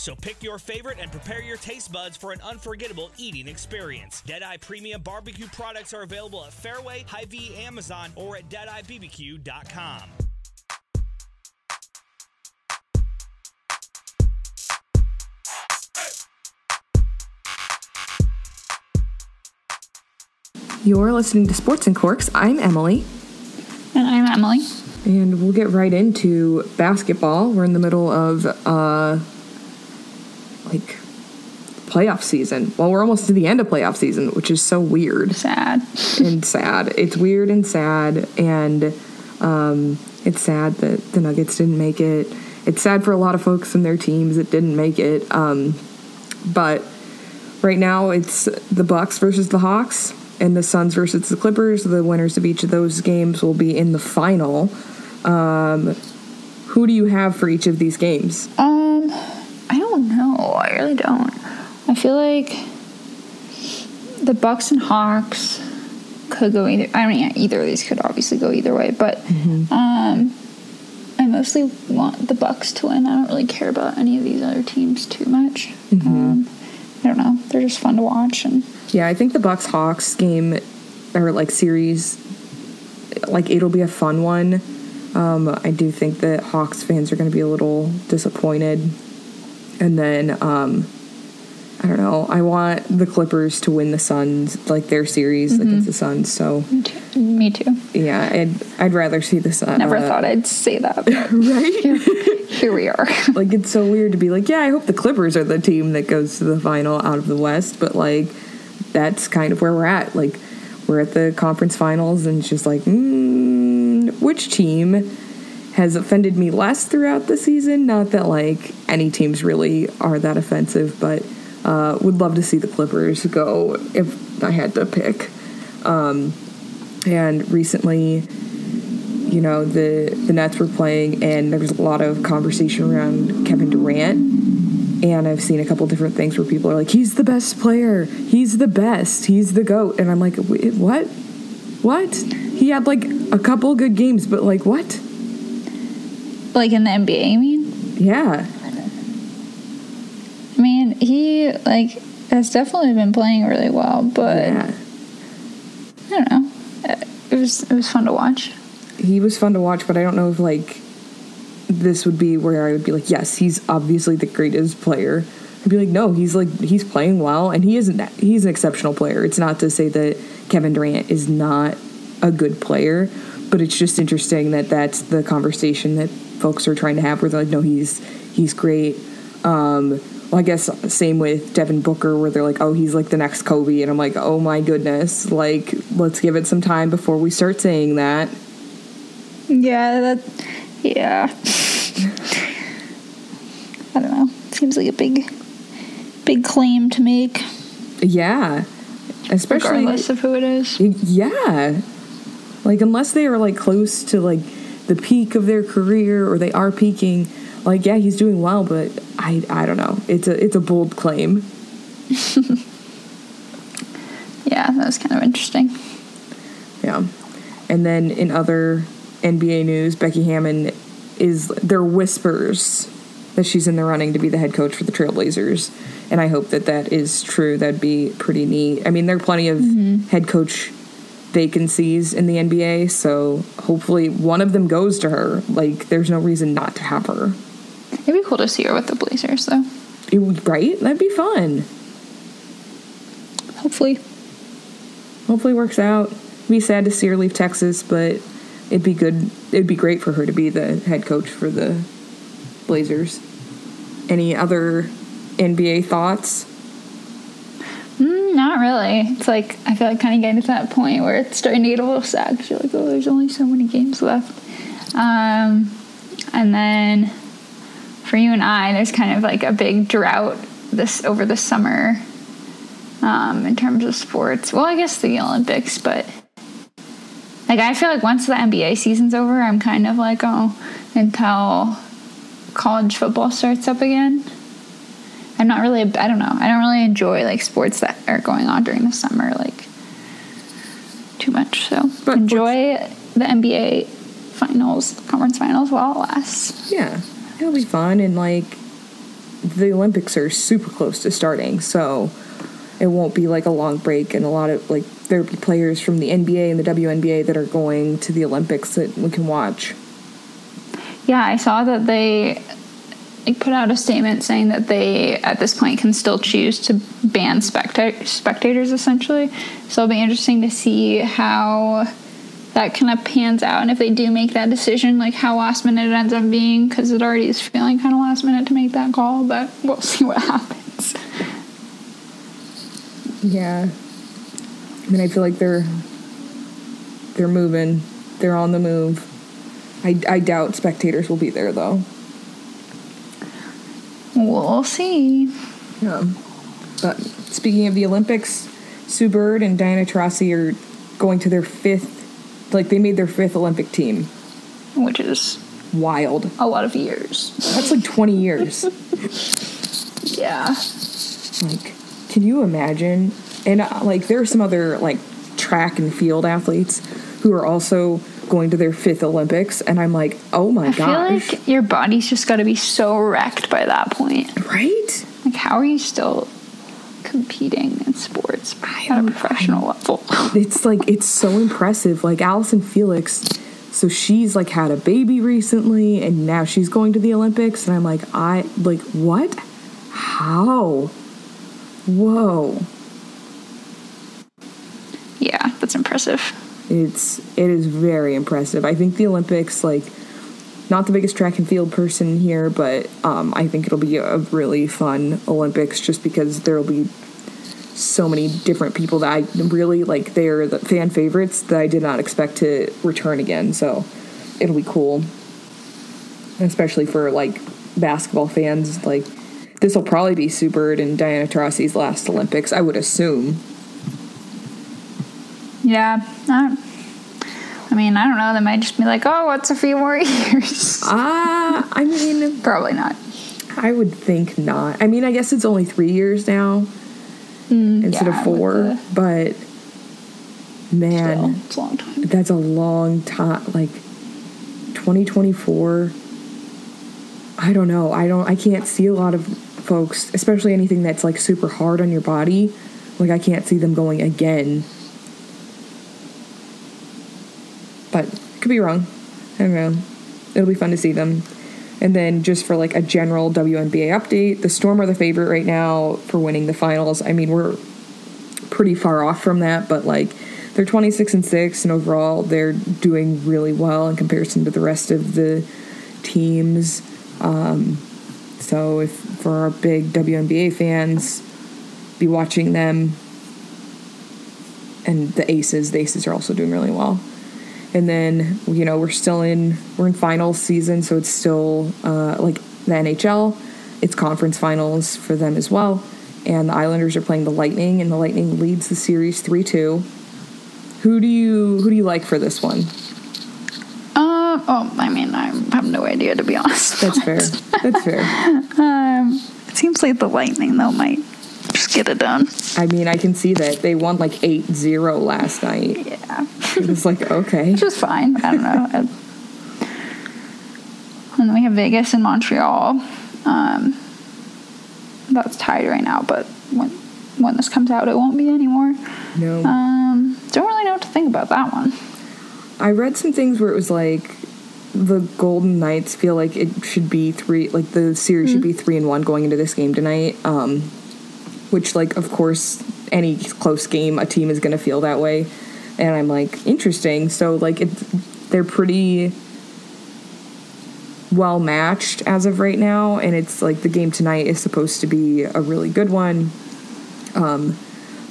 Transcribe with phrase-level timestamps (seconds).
[0.00, 4.22] So pick your favorite and prepare your taste buds for an unforgettable eating experience.
[4.22, 10.02] Deadeye Premium Barbecue products are available at Fairway, Hy-Vee, Amazon, or at DeadeyeBBQ.com.
[20.82, 22.30] You're listening to Sports and Corks.
[22.34, 23.04] I'm Emily.
[23.94, 24.60] And I'm Emily.
[25.04, 27.52] And we'll get right into basketball.
[27.52, 29.18] We're in the middle of uh
[30.72, 30.96] like
[31.90, 32.72] playoff season.
[32.76, 35.34] Well, we're almost to the end of playoff season, which is so weird.
[35.34, 35.82] Sad.
[36.18, 36.94] and sad.
[36.96, 38.94] It's weird and sad and
[39.40, 42.26] um it's sad that the Nuggets didn't make it.
[42.66, 45.30] It's sad for a lot of folks and their teams that didn't make it.
[45.32, 45.74] Um
[46.46, 46.82] but
[47.62, 51.84] right now it's the Bucks versus the Hawks and the Suns versus the Clippers.
[51.84, 54.70] The winners of each of those games will be in the final.
[55.24, 55.94] Um,
[56.68, 58.48] who do you have for each of these games?
[58.58, 59.10] Um,
[59.68, 60.54] I don't know.
[60.54, 61.32] I really don't.
[61.88, 62.48] I feel like
[64.24, 65.60] the Bucks and Hawks
[66.30, 66.88] could go either.
[66.96, 69.18] I mean, either of these could obviously go either way, but
[69.70, 70.34] um,
[71.18, 73.06] I mostly want the Bucks to win.
[73.06, 75.72] I don't really care about any of these other teams too much.
[75.92, 76.48] Um,
[77.02, 77.38] I don't know.
[77.48, 78.64] They're just fun to watch and.
[78.88, 80.58] Yeah, I think the Bucks Hawks game
[81.14, 82.18] or like series,
[83.28, 84.60] like it'll be a fun one.
[85.14, 88.90] Um, I do think that Hawks fans are going to be a little disappointed,
[89.80, 90.86] and then um,
[91.82, 92.26] I don't know.
[92.28, 96.30] I want the Clippers to win the Suns, like their series against the Suns.
[96.30, 97.20] So Me too.
[97.20, 97.76] Me too.
[97.94, 99.78] yeah, I'd I'd rather see the Suns.
[99.78, 100.96] Never thought I'd say that,
[101.32, 102.48] right.
[102.48, 103.06] here we are.
[103.32, 105.92] like it's so weird to be like, yeah, I hope the Clippers are the team
[105.94, 108.28] that goes to the final out of the West, but like
[108.92, 110.14] that's kind of where we're at.
[110.14, 110.38] Like
[110.86, 115.16] we're at the conference finals, and it's just like, mm, which team
[115.80, 117.86] has offended me less throughout the season?
[117.86, 121.22] Not that like any teams really are that offensive, but
[121.64, 125.30] uh, would love to see the Clippers go if I had to pick.
[125.86, 126.34] Um,
[127.06, 128.18] and recently,
[129.32, 133.46] you know the the Nets were playing, and there was a lot of conversation around
[133.46, 134.38] Kevin Durant.
[135.02, 138.04] And I've seen a couple different things where people are like, "He's the best player.
[138.04, 139.24] He's the best.
[139.24, 141.06] He's the goat." And I'm like, "What?
[141.80, 142.14] What?
[142.14, 145.00] He had like a couple good games, but like what?
[146.54, 147.72] Like in the NBA, I mean?
[147.96, 148.46] Yeah,
[150.60, 151.90] I mean, he like
[152.30, 154.72] has definitely been playing really well, but yeah."
[156.10, 156.50] I don't know.
[157.30, 158.52] It was it was fun to watch.
[158.98, 160.80] He was fun to watch, but I don't know if like
[161.68, 165.24] this would be where I would be like, "Yes, he's obviously the greatest player."
[165.62, 167.96] I'd be like, "No, he's like he's playing well, and he isn't.
[167.98, 169.24] That, he's an exceptional player.
[169.24, 170.18] It's not to say that
[170.48, 171.76] Kevin Durant is not
[172.22, 173.08] a good player,
[173.50, 177.20] but it's just interesting that that's the conversation that folks are trying to have.
[177.22, 177.98] Where they're like, "No, he's
[178.34, 178.96] he's great."
[179.44, 180.00] Um,
[180.30, 183.42] well, I guess same with Devin Booker, where they're like, "Oh, he's like the next
[183.42, 187.30] Kobe," and I'm like, "Oh my goodness!" Like, let's give it some time before we
[187.30, 188.28] start saying that.
[189.48, 190.18] Yeah, that
[190.82, 191.28] yeah.
[193.94, 194.28] I don't know.
[194.52, 195.32] Seems like a big
[196.24, 197.42] big claim to make,
[198.00, 198.64] Yeah,
[199.30, 200.78] especially regardless of who it is.
[200.78, 201.80] yeah,
[202.64, 204.40] like unless they are like close to like
[204.86, 207.28] the peak of their career or they are peaking.
[207.64, 209.98] Like, yeah, he's doing well, but I I don't know.
[210.08, 211.44] It's a it's a bold claim.
[214.50, 215.70] Yeah, that was kind of interesting.
[216.82, 217.06] Yeah.
[217.68, 218.82] And then in other
[219.22, 220.72] NBA news, Becky Hammon
[221.18, 222.90] is there whispers
[223.36, 225.70] that she's in the running to be the head coach for the Trailblazers,
[226.10, 227.58] and I hope that that is true.
[227.58, 228.86] That'd be pretty neat.
[228.86, 230.08] I mean, there are plenty of mm-hmm.
[230.08, 230.72] head coach
[231.32, 235.42] vacancies in the NBA, so hopefully one of them goes to her.
[235.48, 237.32] Like, there's no reason not to have her.
[237.92, 239.64] It'd be cool to see her with the Blazers, though.
[240.12, 240.78] It would- right?
[240.80, 241.64] That'd be fun.
[243.58, 243.94] Hopefully.
[245.26, 246.10] Hopefully, it works out.
[246.10, 248.16] It'd be sad to see her leave Texas, but
[248.70, 249.30] it'd be good.
[249.52, 251.80] It'd be great for her to be the head coach for the
[252.66, 253.20] Blazers.
[254.08, 254.84] Any other
[255.38, 256.46] NBA thoughts?
[258.00, 259.00] Mm, not really.
[259.00, 261.68] It's like I feel like kind of getting to that point where it's starting to
[261.68, 264.32] get a little sad because you're like, oh, there's only so many games left.
[264.94, 265.70] Um,
[266.32, 267.08] and then
[268.04, 270.38] for you and I, there's kind of like a big drought
[270.72, 272.00] this over the summer
[273.02, 274.50] um, in terms of sports.
[274.50, 276.06] Well, I guess the Olympics, but
[277.50, 280.56] like I feel like once the NBA season's over, I'm kind of like oh
[280.94, 281.76] until
[282.54, 284.24] college football starts up again.
[285.40, 285.80] I'm not really.
[285.80, 286.36] I don't know.
[286.38, 289.64] I don't really enjoy like sports that are going on during the summer like
[291.18, 291.66] too much.
[291.66, 292.76] So But enjoy
[293.14, 296.70] the NBA finals, conference finals while it lasts.
[296.70, 297.00] Yeah,
[297.38, 298.44] it'll be fun, and like
[299.42, 302.10] the Olympics are super close to starting, so
[302.78, 304.12] it won't be like a long break.
[304.12, 307.38] And a lot of like there'll be players from the NBA and the WNBA that
[307.38, 309.74] are going to the Olympics that we can watch.
[311.06, 312.42] Yeah, I saw that they
[313.26, 316.74] put out a statement saying that they, at this point, can still choose to
[317.04, 319.28] ban specta- spectators, essentially.
[319.68, 321.86] So it'll be interesting to see how
[322.54, 325.64] that kind of pans out, and if they do make that decision, like how last
[325.64, 328.54] minute it ends up being, because it already is feeling kind of last minute to
[328.54, 329.24] make that call.
[329.24, 330.94] But we'll see what happens.
[333.22, 335.64] Yeah, I mean, I feel like they're
[337.14, 337.82] they're moving,
[338.18, 339.06] they're on the move.
[339.84, 341.82] I, I doubt spectators will be there though.
[344.14, 345.32] We'll see.
[345.80, 346.04] Yeah.
[346.82, 348.48] But speaking of the Olympics,
[348.86, 350.54] Sue Bird and Diana Taurasi are
[350.98, 354.04] going to their fifth, like they made their fifth Olympic team.
[354.76, 355.38] Which is
[355.72, 356.30] Wild.
[356.38, 357.36] a lot of years.
[357.54, 358.64] That's like 20 years.
[360.02, 360.54] Yeah.
[361.42, 361.74] Like,
[362.08, 363.12] can you imagine?
[363.46, 364.98] And uh, like, there are some other like
[365.36, 366.80] track and field athletes
[367.22, 368.00] who are also
[368.30, 371.12] going to their fifth Olympics, and I'm like, oh my god.
[371.12, 374.34] I feel like your body's just got to be so wrecked by that point.
[374.46, 375.06] right?
[375.26, 376.26] Like, how are you still
[377.02, 380.02] competing in sports at a professional level?
[380.32, 382.04] It's like it's so impressive.
[382.04, 383.20] Like Allyson Felix,
[383.72, 387.76] so she's like had a baby recently, and now she's going to the Olympics, and
[387.76, 389.34] I'm like, I like what?
[389.90, 390.88] How?
[391.86, 392.60] Whoa!
[395.18, 396.20] Yeah, that's impressive.
[396.70, 398.64] It's it is very impressive.
[398.64, 399.82] I think the Olympics, like,
[400.70, 404.18] not the biggest track and field person here, but um, I think it'll be a
[404.18, 406.84] really fun Olympics just because there'll be
[407.74, 410.14] so many different people that I really like.
[410.14, 413.52] They're the fan favorites that I did not expect to return again.
[413.52, 413.84] So
[414.40, 415.02] it'll be cool,
[416.38, 417.40] especially for like
[417.76, 418.84] basketball fans.
[418.84, 419.04] Like
[419.60, 423.40] this will probably be Bird and Diana Taurasi's last Olympics, I would assume.
[425.62, 426.00] Yeah.
[426.28, 426.56] I,
[427.70, 428.34] I mean, I don't know.
[428.34, 430.80] They might just be like, oh, what's a few more years?
[430.84, 432.40] Ah, I mean.
[432.40, 432.96] Probably not.
[433.56, 434.82] I would think not.
[434.82, 436.66] I mean, I guess it's only three years now
[437.50, 439.36] instead yeah, of four, with but
[440.72, 442.02] man, Still, it's a long time.
[442.02, 443.44] that's a long time.
[443.52, 443.72] Like
[444.74, 445.90] 2024.
[447.38, 447.92] I don't know.
[447.92, 448.28] I don't.
[448.28, 452.02] I can't see a lot of folks, especially anything that's like super hard on your
[452.02, 452.52] body.
[452.98, 454.62] Like I can't see them going again.
[457.92, 458.06] But
[458.40, 458.86] could be wrong.
[459.34, 459.76] I don't know.
[460.34, 461.22] It'll be fun to see them.
[461.80, 465.46] And then just for like a general WNBA update, the Storm are the favorite right
[465.46, 467.00] now for winning the finals.
[467.00, 467.56] I mean, we're
[468.50, 470.10] pretty far off from that, but like
[470.54, 474.90] they're 26 and 6 and overall they're doing really well in comparison to the rest
[474.90, 475.46] of the
[476.02, 476.82] teams.
[477.20, 477.76] Um,
[478.40, 481.22] so if for our big WNBA fans,
[481.98, 482.92] be watching them
[484.86, 487.00] and the Aces, the Aces are also doing really well.
[487.72, 492.16] And then you know we're still in we're in finals season, so it's still uh,
[492.18, 492.34] like
[492.64, 493.36] the NHL.
[493.82, 495.82] It's conference finals for them as well,
[496.26, 499.82] and the Islanders are playing the Lightning, and the Lightning leads the series three two.
[500.82, 502.64] Who do you who do you like for this one?
[503.94, 506.80] Uh, oh, I mean, I have no idea to be honest.
[506.80, 507.20] That's fair.
[507.62, 508.00] That's fair.
[508.58, 510.98] Um, it seems like the Lightning though might
[511.70, 512.26] just get it done.
[512.56, 515.86] I mean, I can see that they won like 8-0 last night.
[515.86, 518.16] Yeah, It was like okay, which is fine.
[518.24, 518.88] I don't know.
[521.18, 522.80] And then we have Vegas and Montreal.
[523.26, 523.76] Um,
[525.10, 526.70] that's tied right now, but when
[527.18, 528.72] when this comes out, it won't be anymore.
[529.18, 529.44] no.
[529.44, 531.74] Um, don't really know what to think about that one.
[532.58, 534.16] I read some things where it was like
[534.72, 538.78] the Golden Knights feel like it should be three, like the series should be three
[538.78, 540.16] and one going into this game tonight.
[540.24, 540.70] Um,
[541.50, 545.26] which, like, of course, any close game, a team is going to feel that way.
[545.78, 547.08] And I'm like, interesting.
[547.08, 547.70] So, like, it,
[548.30, 549.12] they're pretty
[551.12, 552.98] well matched as of right now.
[552.98, 556.30] And it's like the game tonight is supposed to be a really good one.
[557.14, 557.58] Um,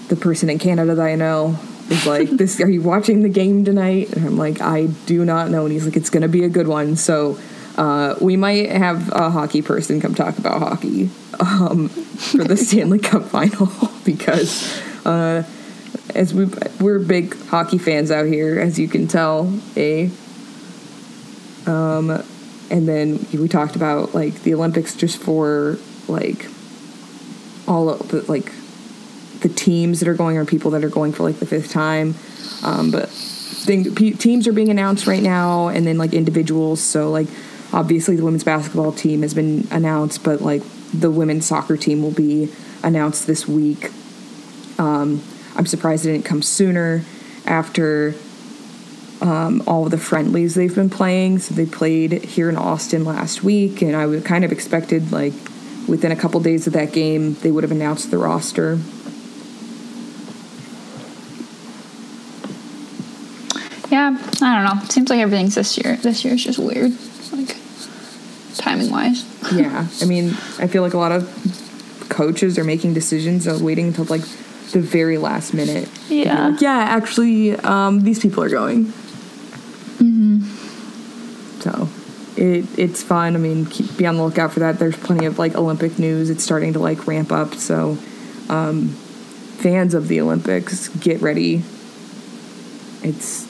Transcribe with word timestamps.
the 0.09 0.15
person 0.15 0.49
in 0.49 0.59
Canada 0.59 0.95
that 0.95 1.05
I 1.05 1.15
know 1.15 1.57
is 1.89 2.05
like, 2.05 2.29
"This, 2.31 2.59
are 2.59 2.69
you 2.69 2.81
watching 2.81 3.21
the 3.21 3.29
game 3.29 3.63
tonight?" 3.63 4.13
And 4.13 4.25
I'm 4.25 4.37
like, 4.37 4.61
"I 4.61 4.87
do 5.05 5.23
not 5.23 5.49
know." 5.49 5.63
And 5.63 5.71
he's 5.71 5.85
like, 5.85 5.95
"It's 5.95 6.09
gonna 6.09 6.27
be 6.27 6.43
a 6.43 6.49
good 6.49 6.67
one." 6.67 6.95
So 6.95 7.39
uh, 7.79 8.15
we 8.19 8.35
might 8.35 8.69
have 8.69 9.09
a 9.13 9.29
hockey 9.29 9.61
person 9.61 10.01
come 10.01 10.13
talk 10.13 10.37
about 10.37 10.59
hockey 10.59 11.09
um, 11.39 11.87
for 11.87 12.43
the 12.43 12.57
Stanley 12.57 12.99
Cup 12.99 13.23
final 13.23 13.71
because 14.05 14.77
uh, 15.05 15.43
as 16.13 16.33
we 16.33 16.45
we're 16.81 16.99
big 16.99 17.41
hockey 17.45 17.77
fans 17.77 18.11
out 18.11 18.25
here, 18.25 18.59
as 18.59 18.77
you 18.77 18.89
can 18.89 19.07
tell. 19.07 19.57
A 19.77 20.11
um, 21.67 22.21
and 22.69 22.85
then 22.85 23.25
we 23.31 23.47
talked 23.47 23.77
about 23.77 24.13
like 24.13 24.43
the 24.43 24.53
Olympics 24.55 24.93
just 24.93 25.17
for 25.17 25.77
like 26.09 26.47
all 27.65 27.89
of 27.89 28.09
the 28.09 28.29
like 28.29 28.51
the 29.39 29.47
teams 29.47 30.01
that 30.01 30.09
are 30.09 30.15
going 30.15 30.35
or 30.35 30.43
people 30.43 30.71
that 30.71 30.83
are 30.83 30.89
going 30.89 31.13
for 31.13 31.23
like 31.23 31.39
the 31.39 31.45
fifth 31.45 31.71
time. 31.71 32.13
Um, 32.61 32.91
but 32.91 33.07
thing, 33.07 33.95
teams 33.95 34.49
are 34.49 34.53
being 34.53 34.67
announced 34.67 35.07
right 35.07 35.23
now, 35.23 35.69
and 35.69 35.87
then 35.87 35.97
like 35.97 36.11
individuals. 36.11 36.81
So 36.81 37.09
like 37.09 37.29
obviously 37.73 38.15
the 38.15 38.23
women's 38.23 38.43
basketball 38.43 38.91
team 38.91 39.21
has 39.21 39.33
been 39.33 39.67
announced, 39.71 40.23
but 40.23 40.41
like 40.41 40.63
the 40.93 41.11
women's 41.11 41.45
soccer 41.45 41.77
team 41.77 42.01
will 42.01 42.11
be 42.11 42.51
announced 42.83 43.27
this 43.27 43.47
week. 43.47 43.91
Um, 44.77 45.21
I'm 45.55 45.65
surprised 45.65 46.05
it 46.05 46.13
didn't 46.13 46.25
come 46.25 46.41
sooner 46.41 47.03
after 47.45 48.15
um, 49.21 49.61
all 49.67 49.85
of 49.85 49.91
the 49.91 49.97
friendlies 49.97 50.55
they've 50.55 50.73
been 50.73 50.89
playing. 50.89 51.39
So 51.39 51.53
they 51.53 51.65
played 51.65 52.23
here 52.23 52.49
in 52.49 52.57
Austin 52.57 53.03
last 53.03 53.43
week, 53.43 53.81
and 53.81 53.95
I 53.95 54.19
kind 54.21 54.45
of 54.45 54.51
expected 54.51 55.11
like 55.11 55.33
within 55.87 56.11
a 56.11 56.15
couple 56.15 56.39
days 56.39 56.67
of 56.67 56.73
that 56.73 56.93
game 56.93 57.33
they 57.35 57.51
would 57.51 57.63
have 57.63 57.71
announced 57.71 58.11
the 58.11 58.17
roster. 58.17 58.79
Yeah, 63.89 64.15
I 64.41 64.67
don't 64.67 64.79
know. 64.79 64.85
Seems 64.85 65.09
like 65.09 65.19
everything's 65.19 65.55
this 65.55 65.77
year. 65.77 65.95
This 65.97 66.23
year 66.23 66.35
is 66.35 66.43
just 66.43 66.59
weird, 66.59 66.91
like 67.31 67.57
timing 68.69 68.91
wise. 68.91 69.25
yeah, 69.53 69.87
I 70.01 70.05
mean, 70.05 70.29
I 70.59 70.67
feel 70.67 70.81
like 70.81 70.93
a 70.93 70.97
lot 70.97 71.11
of 71.11 71.27
coaches 72.09 72.57
are 72.57 72.63
making 72.63 72.93
decisions 72.93 73.47
of 73.47 73.61
waiting 73.61 73.87
until 73.87 74.05
like 74.05 74.21
the 74.71 74.79
very 74.79 75.17
last 75.17 75.53
minute. 75.53 75.89
Yeah. 76.09 76.49
like, 76.49 76.61
yeah, 76.61 76.77
actually, 76.77 77.55
um, 77.55 78.01
these 78.01 78.19
people 78.19 78.43
are 78.43 78.49
going. 78.49 78.85
Mm-hmm. 79.97 80.41
So 81.61 81.89
it 82.37 82.65
it's 82.77 83.03
fun. 83.03 83.35
I 83.35 83.39
mean, 83.39 83.65
keep, 83.65 83.97
be 83.97 84.05
on 84.05 84.17
the 84.17 84.23
lookout 84.23 84.53
for 84.53 84.59
that. 84.61 84.79
There's 84.79 84.97
plenty 84.97 85.25
of 85.25 85.39
like 85.39 85.55
Olympic 85.55 85.99
news. 85.99 86.29
It's 86.29 86.43
starting 86.43 86.73
to 86.73 86.79
like 86.79 87.07
ramp 87.07 87.31
up. 87.31 87.55
So 87.55 87.97
um, 88.49 88.89
fans 89.57 89.93
of 89.93 90.07
the 90.07 90.21
Olympics, 90.21 90.89
get 90.89 91.21
ready. 91.21 91.63
It's 93.01 93.47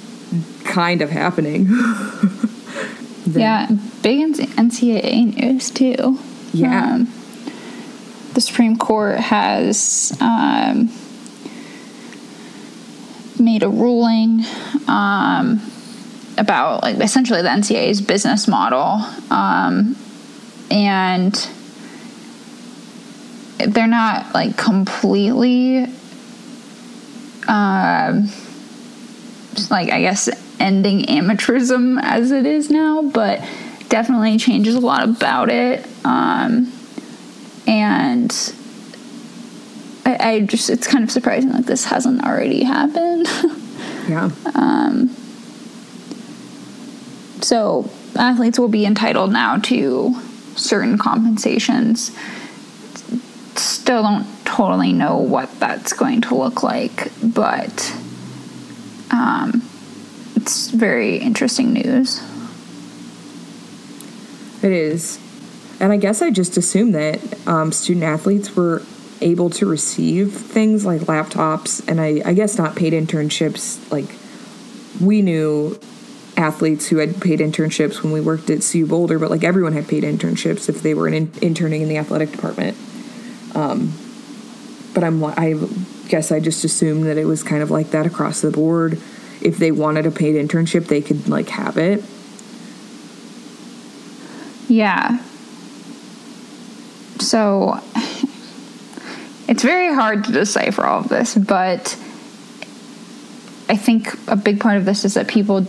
kind 0.64 1.02
of 1.02 1.10
happening. 1.10 1.68
Then- 3.34 3.42
Yeah, 3.42 3.68
big 4.02 4.20
NCAA 4.38 5.36
news 5.36 5.70
too. 5.72 6.20
Yeah. 6.54 6.94
Um, 6.94 7.14
the 8.34 8.42
Supreme 8.42 8.78
Court 8.78 9.18
has 9.20 10.16
um, 10.22 10.90
made 13.40 13.64
a 13.64 13.70
ruling 13.70 14.44
um, 14.88 15.62
about 16.38 16.84
like 16.84 16.98
essentially 16.98 17.42
the 17.42 17.50
NCAA's 17.50 18.02
business 18.02 18.48
model, 18.48 19.04
um, 19.32 19.96
and 20.72 21.34
they're 23.68 23.88
not 23.88 24.34
like 24.34 24.56
completely 24.58 25.86
um, 27.48 28.28
just, 29.54 29.72
like 29.72 29.92
I 29.92 30.02
guess 30.02 30.30
ending 30.60 31.06
amateurism 31.06 32.00
as 32.02 32.32
it 32.32 32.46
is 32.46 32.70
now, 32.70 33.02
but 33.02 33.40
definitely 33.90 34.38
changes 34.38 34.76
a 34.76 34.80
lot 34.80 35.04
about 35.08 35.50
it. 35.50 35.86
Um, 36.06 36.72
and 37.68 38.32
I, 40.06 40.18
I 40.20 40.40
just 40.42 40.70
it's 40.70 40.88
kind 40.88 41.04
of 41.04 41.12
surprising 41.12 41.52
that 41.52 41.66
this 41.66 41.86
hasn't 41.86 42.24
already 42.24 42.64
happened. 42.64 43.28
yeah. 44.08 44.30
Um, 44.56 45.10
so 47.42 47.90
athletes 48.16 48.60
will 48.60 48.68
be 48.68 48.86
entitled 48.86 49.32
now 49.32 49.58
to 49.58 50.16
certain 50.56 50.98
compensations. 50.98 52.12
Still 53.56 54.04
don't 54.04 54.46
totally 54.46 54.94
know 54.94 55.18
what 55.18 55.60
that's 55.60 55.94
going 55.94 56.22
to 56.22 56.36
look 56.36 56.64
like, 56.64 57.12
but 57.24 57.96
um, 59.12 59.69
it's 60.50 60.72
very 60.72 61.18
interesting 61.18 61.74
news. 61.74 62.24
It 64.64 64.72
is. 64.72 65.20
And 65.80 65.94
I 65.94 65.98
guess 65.98 66.24
I 66.24 66.32
just 66.32 66.58
assumed 66.58 66.96
that 66.96 67.20
um, 67.48 67.72
student 67.72 68.04
athletes 68.04 68.56
were 68.56 68.82
able 69.22 69.52
to 69.52 69.68
receive 69.68 70.34
things 70.34 70.86
like 70.86 71.02
laptops 71.02 71.88
and 71.88 72.02
I, 72.02 72.22
I 72.26 72.34
guess 72.34 72.58
not 72.58 72.76
paid 72.76 72.94
internships. 72.94 73.80
Like, 73.92 74.10
we 75.00 75.22
knew 75.22 75.80
athletes 76.36 76.88
who 76.88 76.98
had 76.98 77.22
paid 77.22 77.42
internships 77.42 78.02
when 78.02 78.12
we 78.12 78.20
worked 78.20 78.50
at 78.50 78.68
CU 78.70 78.88
Boulder, 78.88 79.20
but 79.20 79.30
like 79.30 79.44
everyone 79.44 79.74
had 79.74 79.88
paid 79.88 80.04
internships 80.04 80.68
if 80.68 80.82
they 80.82 80.96
were 80.96 81.08
in, 81.08 81.32
interning 81.44 81.84
in 81.84 81.90
the 81.90 81.98
athletic 81.98 82.32
department. 82.32 82.76
Um, 83.54 83.94
but 84.96 85.04
I'm 85.04 85.24
I 85.24 85.54
guess 86.08 86.32
I 86.32 86.40
just 86.40 86.64
assumed 86.64 87.06
that 87.06 87.18
it 87.18 87.26
was 87.26 87.44
kind 87.44 87.62
of 87.62 87.70
like 87.70 87.92
that 87.92 88.08
across 88.08 88.42
the 88.42 88.50
board. 88.50 89.00
If 89.42 89.58
they 89.58 89.72
wanted 89.72 90.06
a 90.06 90.12
paid 90.12 90.36
internship, 90.36 90.88
they 90.88 91.02
could 91.02 91.28
like 91.30 91.50
have 91.50 91.78
it. 91.78 92.04
Yeah. 94.68 95.20
So 97.20 97.80
it's 99.48 99.64
very 99.64 99.94
hard 99.94 100.26
to 100.26 100.32
decipher 100.32 100.86
all 100.86 101.00
of 101.00 101.10
this, 101.10 101.36
but 101.36 101.98
I 103.68 103.76
think 103.78 104.16
a 104.28 104.36
big 104.36 104.60
part 104.60 104.78
of 104.78 104.86
this 104.86 105.06
is 105.06 105.16
that 105.16 105.28
people 105.28 105.66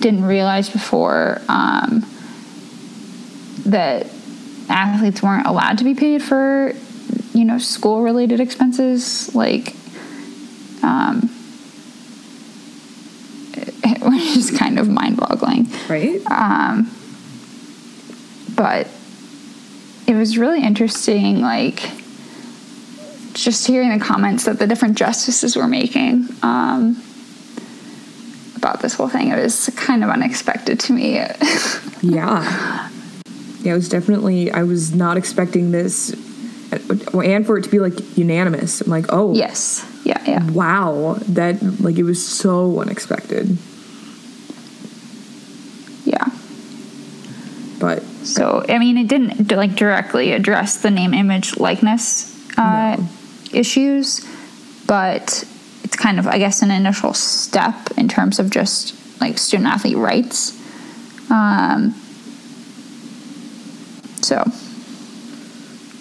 didn't 0.00 0.24
realize 0.24 0.68
before 0.68 1.40
um, 1.48 2.04
that 3.66 4.06
athletes 4.68 5.22
weren't 5.22 5.46
allowed 5.46 5.78
to 5.78 5.84
be 5.84 5.94
paid 5.94 6.22
for, 6.22 6.72
you 7.34 7.44
know, 7.44 7.58
school 7.58 8.02
related 8.02 8.40
expenses, 8.40 9.34
like, 9.34 9.74
um, 10.82 11.22
which 14.02 14.36
is 14.48 14.58
kind 14.58 14.78
of 14.78 14.88
mind 14.88 15.16
boggling 15.16 15.66
Right? 15.88 16.20
but 18.54 18.88
it 20.06 20.14
was 20.14 20.36
really 20.38 20.62
interesting 20.62 21.40
like 21.40 21.80
just 23.34 23.66
hearing 23.66 23.96
the 23.96 24.04
comments 24.04 24.44
that 24.46 24.58
the 24.58 24.66
different 24.66 24.96
justices 24.98 25.54
were 25.54 25.68
making 25.68 26.28
um, 26.42 27.00
about 28.56 28.80
this 28.80 28.94
whole 28.94 29.08
thing 29.08 29.28
it 29.28 29.36
was 29.36 29.70
kind 29.76 30.02
of 30.02 30.10
unexpected 30.10 30.80
to 30.80 30.92
me 30.92 31.20
Yeah. 32.02 32.88
Yeah, 33.60 33.72
it 33.72 33.74
was 33.76 33.88
definitely, 33.88 34.52
I 34.52 34.62
was 34.62 34.94
not 34.94 35.16
expecting 35.16 35.72
this. 35.72 36.10
And 37.12 37.44
for 37.44 37.58
it 37.58 37.64
to 37.64 37.70
be 37.70 37.80
like 37.80 38.16
unanimous. 38.16 38.80
I'm 38.80 38.88
like, 38.90 39.06
oh, 39.08 39.34
yes 39.34 39.84
yeah 40.04 40.22
yeah 40.26 40.48
wow. 40.52 41.16
That, 41.28 41.60
like, 41.80 41.96
it 41.98 42.04
was 42.04 42.24
so 42.24 42.80
unexpected. 42.80 43.58
yeah 46.04 46.24
But 47.80 48.02
so 48.24 48.64
i 48.68 48.78
mean 48.78 48.98
it 48.98 49.06
didn't 49.08 49.50
like 49.52 49.74
directly 49.76 50.32
address 50.32 50.78
the 50.78 50.90
name 50.90 51.14
image 51.14 51.56
likeness 51.56 52.34
uh, 52.58 52.96
No. 52.98 53.08
issues 53.52 54.26
but 54.86 55.44
it's 55.84 55.96
kind 55.96 56.18
of 56.18 56.26
i 56.26 56.38
guess 56.38 56.62
an 56.62 56.70
initial 56.70 57.14
step 57.14 57.76
in 57.96 58.08
terms 58.08 58.38
of 58.38 58.50
just 58.50 58.94
like 59.20 59.38
student 59.38 59.68
athlete 59.68 59.96
rights 59.96 60.54
um, 61.30 61.94
so 64.22 64.44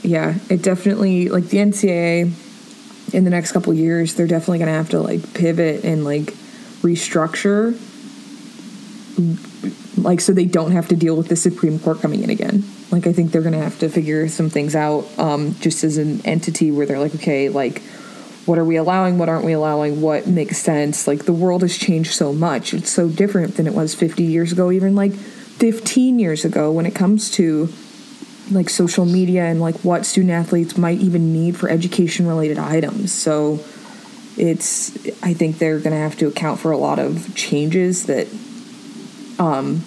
yeah, 0.07 0.35
it 0.49 0.61
definitely, 0.61 1.27
like, 1.27 1.49
the 1.49 1.57
NCAA 1.57 2.31
in 3.13 3.23
the 3.25 3.29
next 3.29 3.51
couple 3.51 3.73
years, 3.73 4.15
they're 4.15 4.27
definitely 4.27 4.59
going 4.59 4.69
to 4.69 4.73
have 4.73 4.89
to, 4.91 5.01
like, 5.01 5.33
pivot 5.33 5.83
and, 5.83 6.05
like, 6.05 6.33
restructure. 6.81 7.73
Like, 9.97 10.21
so 10.21 10.31
they 10.31 10.45
don't 10.45 10.71
have 10.71 10.87
to 10.89 10.95
deal 10.95 11.15
with 11.15 11.27
the 11.27 11.35
Supreme 11.35 11.79
Court 11.79 11.99
coming 11.99 12.23
in 12.23 12.29
again. 12.29 12.63
Like, 12.91 13.07
I 13.07 13.13
think 13.13 13.31
they're 13.31 13.41
to 13.41 13.57
have 13.57 13.79
to 13.79 13.89
figure 13.89 14.27
some 14.27 14.49
things 14.49 14.75
out 14.75 15.07
um, 15.17 15.55
just 15.59 15.83
as 15.83 15.97
an 15.97 16.25
entity 16.25 16.71
where 16.71 16.85
they're 16.85 16.99
like, 16.99 17.15
okay, 17.15 17.49
like, 17.49 17.81
what 18.45 18.57
are 18.57 18.63
we 18.63 18.77
allowing? 18.77 19.17
What 19.17 19.27
aren't 19.27 19.43
we 19.43 19.53
allowing? 19.53 20.01
What 20.01 20.27
makes 20.27 20.57
sense? 20.57 21.07
Like, 21.07 21.25
the 21.25 21.33
world 21.33 21.63
has 21.63 21.77
changed 21.77 22.13
so 22.13 22.31
much. 22.31 22.73
It's 22.73 22.91
so 22.91 23.09
different 23.09 23.55
than 23.55 23.67
it 23.67 23.73
was 23.73 23.95
50 23.95 24.23
years 24.23 24.51
ago, 24.51 24.71
even 24.71 24.95
like 24.95 25.13
15 25.13 26.19
years 26.19 26.45
ago 26.45 26.71
when 26.71 26.85
it 26.85 26.93
comes 26.93 27.31
to 27.31 27.69
like 28.51 28.69
social 28.69 29.05
media 29.05 29.45
and 29.45 29.59
like 29.59 29.75
what 29.83 30.05
student 30.05 30.31
athletes 30.31 30.77
might 30.77 30.99
even 30.99 31.33
need 31.33 31.57
for 31.57 31.69
education 31.69 32.27
related 32.27 32.57
items. 32.57 33.11
So 33.11 33.59
it's 34.37 34.95
I 35.23 35.33
think 35.33 35.57
they're 35.57 35.79
going 35.79 35.91
to 35.91 35.99
have 35.99 36.17
to 36.17 36.27
account 36.27 36.59
for 36.59 36.71
a 36.71 36.77
lot 36.77 36.99
of 36.99 37.35
changes 37.35 38.05
that 38.05 38.27
um 39.39 39.83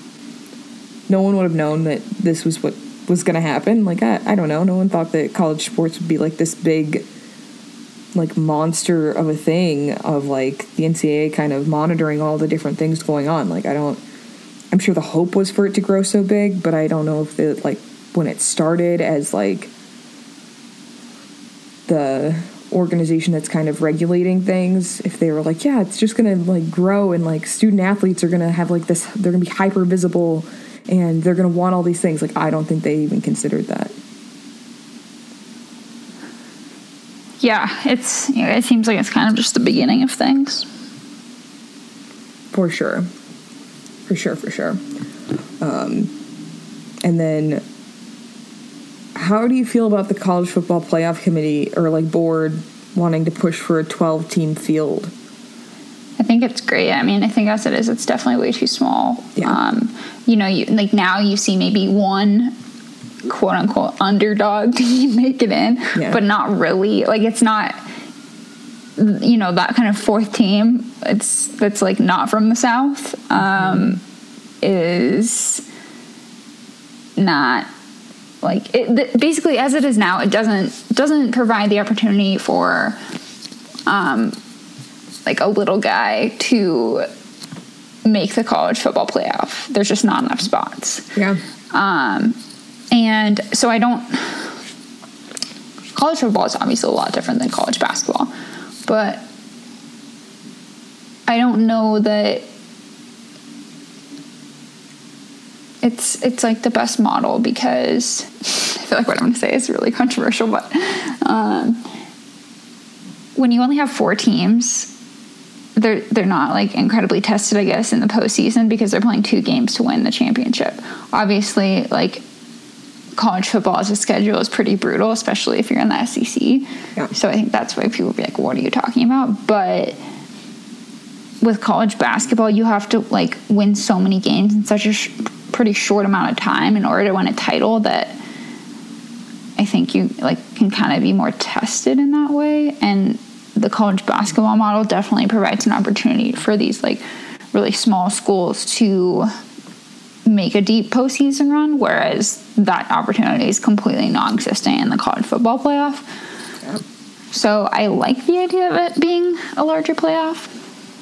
no 1.09 1.23
one 1.23 1.37
would 1.37 1.42
have 1.42 1.54
known 1.54 1.85
that 1.85 2.02
this 2.02 2.45
was 2.45 2.62
what 2.62 2.75
was 3.09 3.25
going 3.25 3.35
to 3.35 3.40
happen. 3.40 3.85
Like 3.85 4.02
I, 4.02 4.21
I 4.25 4.35
don't 4.37 4.49
know. 4.49 4.62
No 4.62 4.76
one 4.76 4.88
thought 4.88 5.12
that 5.12 5.35
college 5.35 5.66
sports 5.66 5.99
would 5.99 6.09
be 6.09 6.19
like 6.19 6.37
this 6.37 6.54
big 6.54 7.04
like 8.14 8.37
monster 8.37 9.11
of 9.12 9.28
a 9.28 9.35
thing 9.35 9.92
of 9.99 10.26
like 10.26 10.71
the 10.76 10.85
NCAA 10.85 11.33
kind 11.33 11.52
of 11.52 11.69
monitoring 11.69 12.21
all 12.21 12.38
the 12.38 12.49
different 12.49 12.78
things 12.78 13.02
going 13.02 13.28
on. 13.28 13.49
Like 13.49 13.66
I 13.66 13.73
don't 13.73 13.99
I'm 14.73 14.78
sure 14.78 14.95
the 14.95 15.00
hope 15.00 15.35
was 15.35 15.50
for 15.50 15.66
it 15.66 15.75
to 15.75 15.80
grow 15.80 16.02
so 16.02 16.23
big, 16.23 16.62
but 16.62 16.75
I 16.75 16.87
don't 16.87 17.04
know 17.04 17.23
if 17.23 17.38
it 17.38 17.64
like 17.64 17.78
when 18.14 18.26
it 18.26 18.40
started 18.40 19.00
as 19.00 19.35
like 19.35 19.69
the 21.88 22.40
organization 22.73 23.33
that's 23.33 23.49
kind 23.49 23.69
of 23.69 23.83
regulating 23.83 24.41
things 24.41 25.00
if 25.00 25.19
they 25.19 25.31
were 25.33 25.43
like 25.43 25.65
yeah 25.65 25.81
it's 25.81 25.99
just 25.99 26.17
gonna 26.17 26.37
like 26.37 26.71
grow 26.71 27.12
and 27.12 27.25
like 27.25 27.47
student 27.47 27.81
athletes 27.81 28.23
are 28.23 28.29
gonna 28.29 28.50
have 28.50 28.71
like 28.71 28.87
this 28.87 29.07
they're 29.17 29.33
gonna 29.33 29.45
be 29.45 29.50
hyper 29.50 29.85
visible 29.85 30.45
and 30.89 31.23
they're 31.23 31.35
gonna 31.35 31.49
want 31.49 31.75
all 31.75 31.83
these 31.83 32.00
things 32.00 32.23
like 32.23 32.37
i 32.37 32.49
don't 32.50 32.65
think 32.67 32.83
they 32.83 32.97
even 32.99 33.21
considered 33.21 33.67
that. 33.67 33.91
Yeah, 37.41 37.69
it's 37.87 38.29
it 38.29 38.65
seems 38.65 38.87
like 38.87 38.99
it's 38.99 39.09
kind 39.09 39.31
of 39.31 39.35
just 39.35 39.55
the 39.55 39.61
beginning 39.61 40.03
of 40.03 40.11
things. 40.11 40.65
for 42.53 42.69
sure. 42.69 43.00
For 43.00 44.15
sure 44.15 44.37
for 44.37 44.50
sure. 44.50 44.77
Um, 45.62 46.09
and 47.03 47.19
then 47.19 47.62
how 49.17 49.47
do 49.49 49.55
you 49.55 49.64
feel 49.67 49.87
about 49.87 50.09
the 50.09 50.14
college 50.14 50.49
football 50.49 50.81
playoff 50.81 51.23
committee 51.23 51.73
or 51.76 51.90
like 51.90 52.11
board 52.11 52.52
wanting 52.97 53.25
to 53.25 53.31
push 53.31 53.59
for 53.61 53.79
a 53.79 53.85
12 53.85 54.31
team 54.31 54.55
field 54.55 55.11
I 56.19 56.23
think 56.23 56.43
it's 56.43 56.61
great. 56.61 56.93
I 56.93 57.02
mean, 57.02 57.23
I 57.23 57.29
think 57.29 57.49
as 57.49 57.64
it 57.64 57.73
is, 57.73 57.88
it's 57.88 58.05
definitely 58.05 58.43
way 58.43 58.52
too 58.52 58.67
small. 58.67 59.25
Yeah. 59.37 59.50
Um, 59.50 59.88
you 60.26 60.37
know, 60.37 60.47
you 60.47 60.67
like 60.67 60.93
now 60.93 61.19
you 61.19 61.38
see 61.38 61.57
maybe 61.57 61.88
one 61.88 62.55
quote 63.31 63.55
unquote 63.55 63.99
underdog 64.02 64.75
team 64.76 65.17
make 65.17 65.43
it 65.43 65.50
in, 65.50 65.76
Yeah. 65.97 66.12
but 66.12 66.23
not 66.23 66.50
really. 66.59 67.05
Like 67.07 67.23
it's 67.23 67.40
not 67.40 67.75
you 68.99 69.38
know 69.38 69.50
that 69.52 69.75
kind 69.75 69.88
of 69.88 69.97
fourth 69.99 70.35
team. 70.35 70.93
It's 71.07 71.47
that's 71.57 71.81
like 71.81 71.99
not 71.99 72.29
from 72.29 72.50
the 72.50 72.57
south. 72.57 73.14
Um, 73.33 73.99
is 74.62 75.67
not 77.17 77.67
like 78.43 78.75
it 78.75 78.95
th- 78.97 79.13
basically 79.15 79.59
as 79.59 79.75
it 79.75 79.85
is 79.85 79.99
now. 79.99 80.21
It 80.21 80.31
doesn't 80.31 80.73
doesn't 80.95 81.33
provide 81.33 81.71
the 81.71 81.81
opportunity 81.81 82.39
for 82.39 82.97
um, 83.87 84.33
like 85.27 85.41
a 85.41 85.47
little 85.47 85.79
guy 85.79 86.29
to 86.51 87.05
make 88.05 88.35
the 88.35 88.45
college 88.45 88.81
football 88.81 89.07
playoff. 89.07 89.67
There's 89.69 89.89
just 89.89 90.05
not 90.05 90.23
enough 90.25 90.41
spots. 90.41 91.17
yeah 91.17 91.37
Um, 91.73 92.35
and 92.93 93.41
so 93.55 93.69
I 93.69 93.79
don't. 93.79 94.01
College 95.95 96.19
football 96.21 96.47
is 96.47 96.57
obviously 96.57 96.89
a 96.89 96.93
lot 96.93 97.13
different 97.13 97.41
than 97.41 97.51
college 97.51 97.79
basketball, 97.79 98.33
but 98.87 99.19
I 101.29 101.37
don't 101.37 101.67
know 101.67 101.99
that 102.01 102.41
it's 105.83 106.23
it's 106.23 106.43
like 106.43 106.63
the 106.63 106.71
best 106.71 107.01
model 107.01 107.39
because 107.39 108.23
I 108.23 108.87
feel 108.87 108.99
like 108.99 109.09
what 109.09 109.17
I'm 109.19 109.25
going 109.25 109.33
to 109.35 109.39
say 109.39 109.53
is 109.53 109.71
really 109.71 109.91
controversial, 109.91 110.49
but 110.49 110.71
um, 111.27 111.75
when 113.37 113.51
you 113.53 113.63
only 113.63 113.77
have 113.77 113.91
four 113.91 114.15
teams, 114.15 114.97
they're 115.75 116.01
they're 116.01 116.27
not 116.27 116.51
like 116.51 116.75
incredibly 116.75 117.21
tested, 117.21 117.57
I 117.59 117.65
guess, 117.65 117.93
in 117.93 118.01
the 118.01 118.07
postseason 118.07 118.69
because 118.69 118.91
they're 118.91 119.01
playing 119.01 119.23
two 119.23 119.41
games 119.41 119.75
to 119.77 119.83
win 119.83 120.05
the 120.05 120.11
championship. 120.11 120.75
Obviously, 121.13 121.85
like 121.85 122.23
college 123.17 123.49
football 123.49 123.79
as 123.79 123.91
a 123.91 123.97
schedule 123.97 124.39
is 124.39 124.49
pretty 124.49 124.77
brutal, 124.77 125.11
especially 125.11 125.59
if 125.59 125.71
you're 125.71 125.81
in 125.81 125.89
the 125.89 126.07
SEC. 126.07 126.43
Yeah. 126.97 127.07
So 127.09 127.29
I 127.29 127.33
think 127.33 127.53
that's 127.53 127.77
why 127.77 127.89
people 127.89 128.09
would 128.09 128.17
be 128.17 128.23
like, 128.23 128.39
"What 128.39 128.57
are 128.57 128.61
you 128.61 128.71
talking 128.71 129.05
about?" 129.05 129.47
But 129.47 129.95
with 131.43 131.61
college 131.61 131.99
basketball, 131.99 132.50
you 132.50 132.65
have 132.65 132.89
to 132.91 133.00
like 133.00 133.39
win 133.49 133.75
so 133.75 133.99
many 133.99 134.21
games 134.21 134.54
in 134.54 134.65
such 134.65 134.85
a 134.85 134.93
sh- 134.93 135.11
pretty 135.50 135.73
short 135.73 136.06
amount 136.06 136.32
of 136.32 136.36
time 136.36 136.76
in 136.76 136.84
order 136.84 137.04
to 137.04 137.15
win 137.15 137.26
a 137.26 137.32
title 137.32 137.80
that 137.80 138.08
I 139.58 139.65
think 139.65 139.95
you 139.95 140.08
like 140.19 140.39
can 140.56 140.71
kind 140.71 140.95
of 140.95 141.02
be 141.02 141.13
more 141.13 141.32
tested 141.32 141.99
in 141.99 142.13
that 142.13 142.30
way. 142.30 142.76
And 142.80 143.19
the 143.54 143.69
college 143.69 144.06
basketball 144.06 144.56
model 144.56 144.84
definitely 144.84 145.28
provides 145.28 145.67
an 145.67 145.73
opportunity 145.73 146.32
for 146.32 146.56
these 146.56 146.82
like 146.82 147.00
really 147.52 147.73
small 147.73 148.08
schools 148.10 148.65
to 148.76 149.26
make 150.26 150.54
a 150.54 150.60
deep 150.60 150.86
postseason 150.91 151.50
run, 151.50 151.78
whereas 151.78 152.43
that 152.56 152.91
opportunity 152.91 153.49
is 153.49 153.58
completely 153.58 154.08
non-existent 154.08 154.80
in 154.80 154.89
the 154.89 154.97
college 154.97 155.26
football 155.26 155.58
playoff. 155.58 156.04
So 157.32 157.69
I 157.71 157.89
like 157.89 158.26
the 158.26 158.39
idea 158.39 158.71
of 158.71 158.76
it 158.76 159.00
being 159.00 159.36
a 159.56 159.65
larger 159.65 159.95
playoff, 159.95 160.49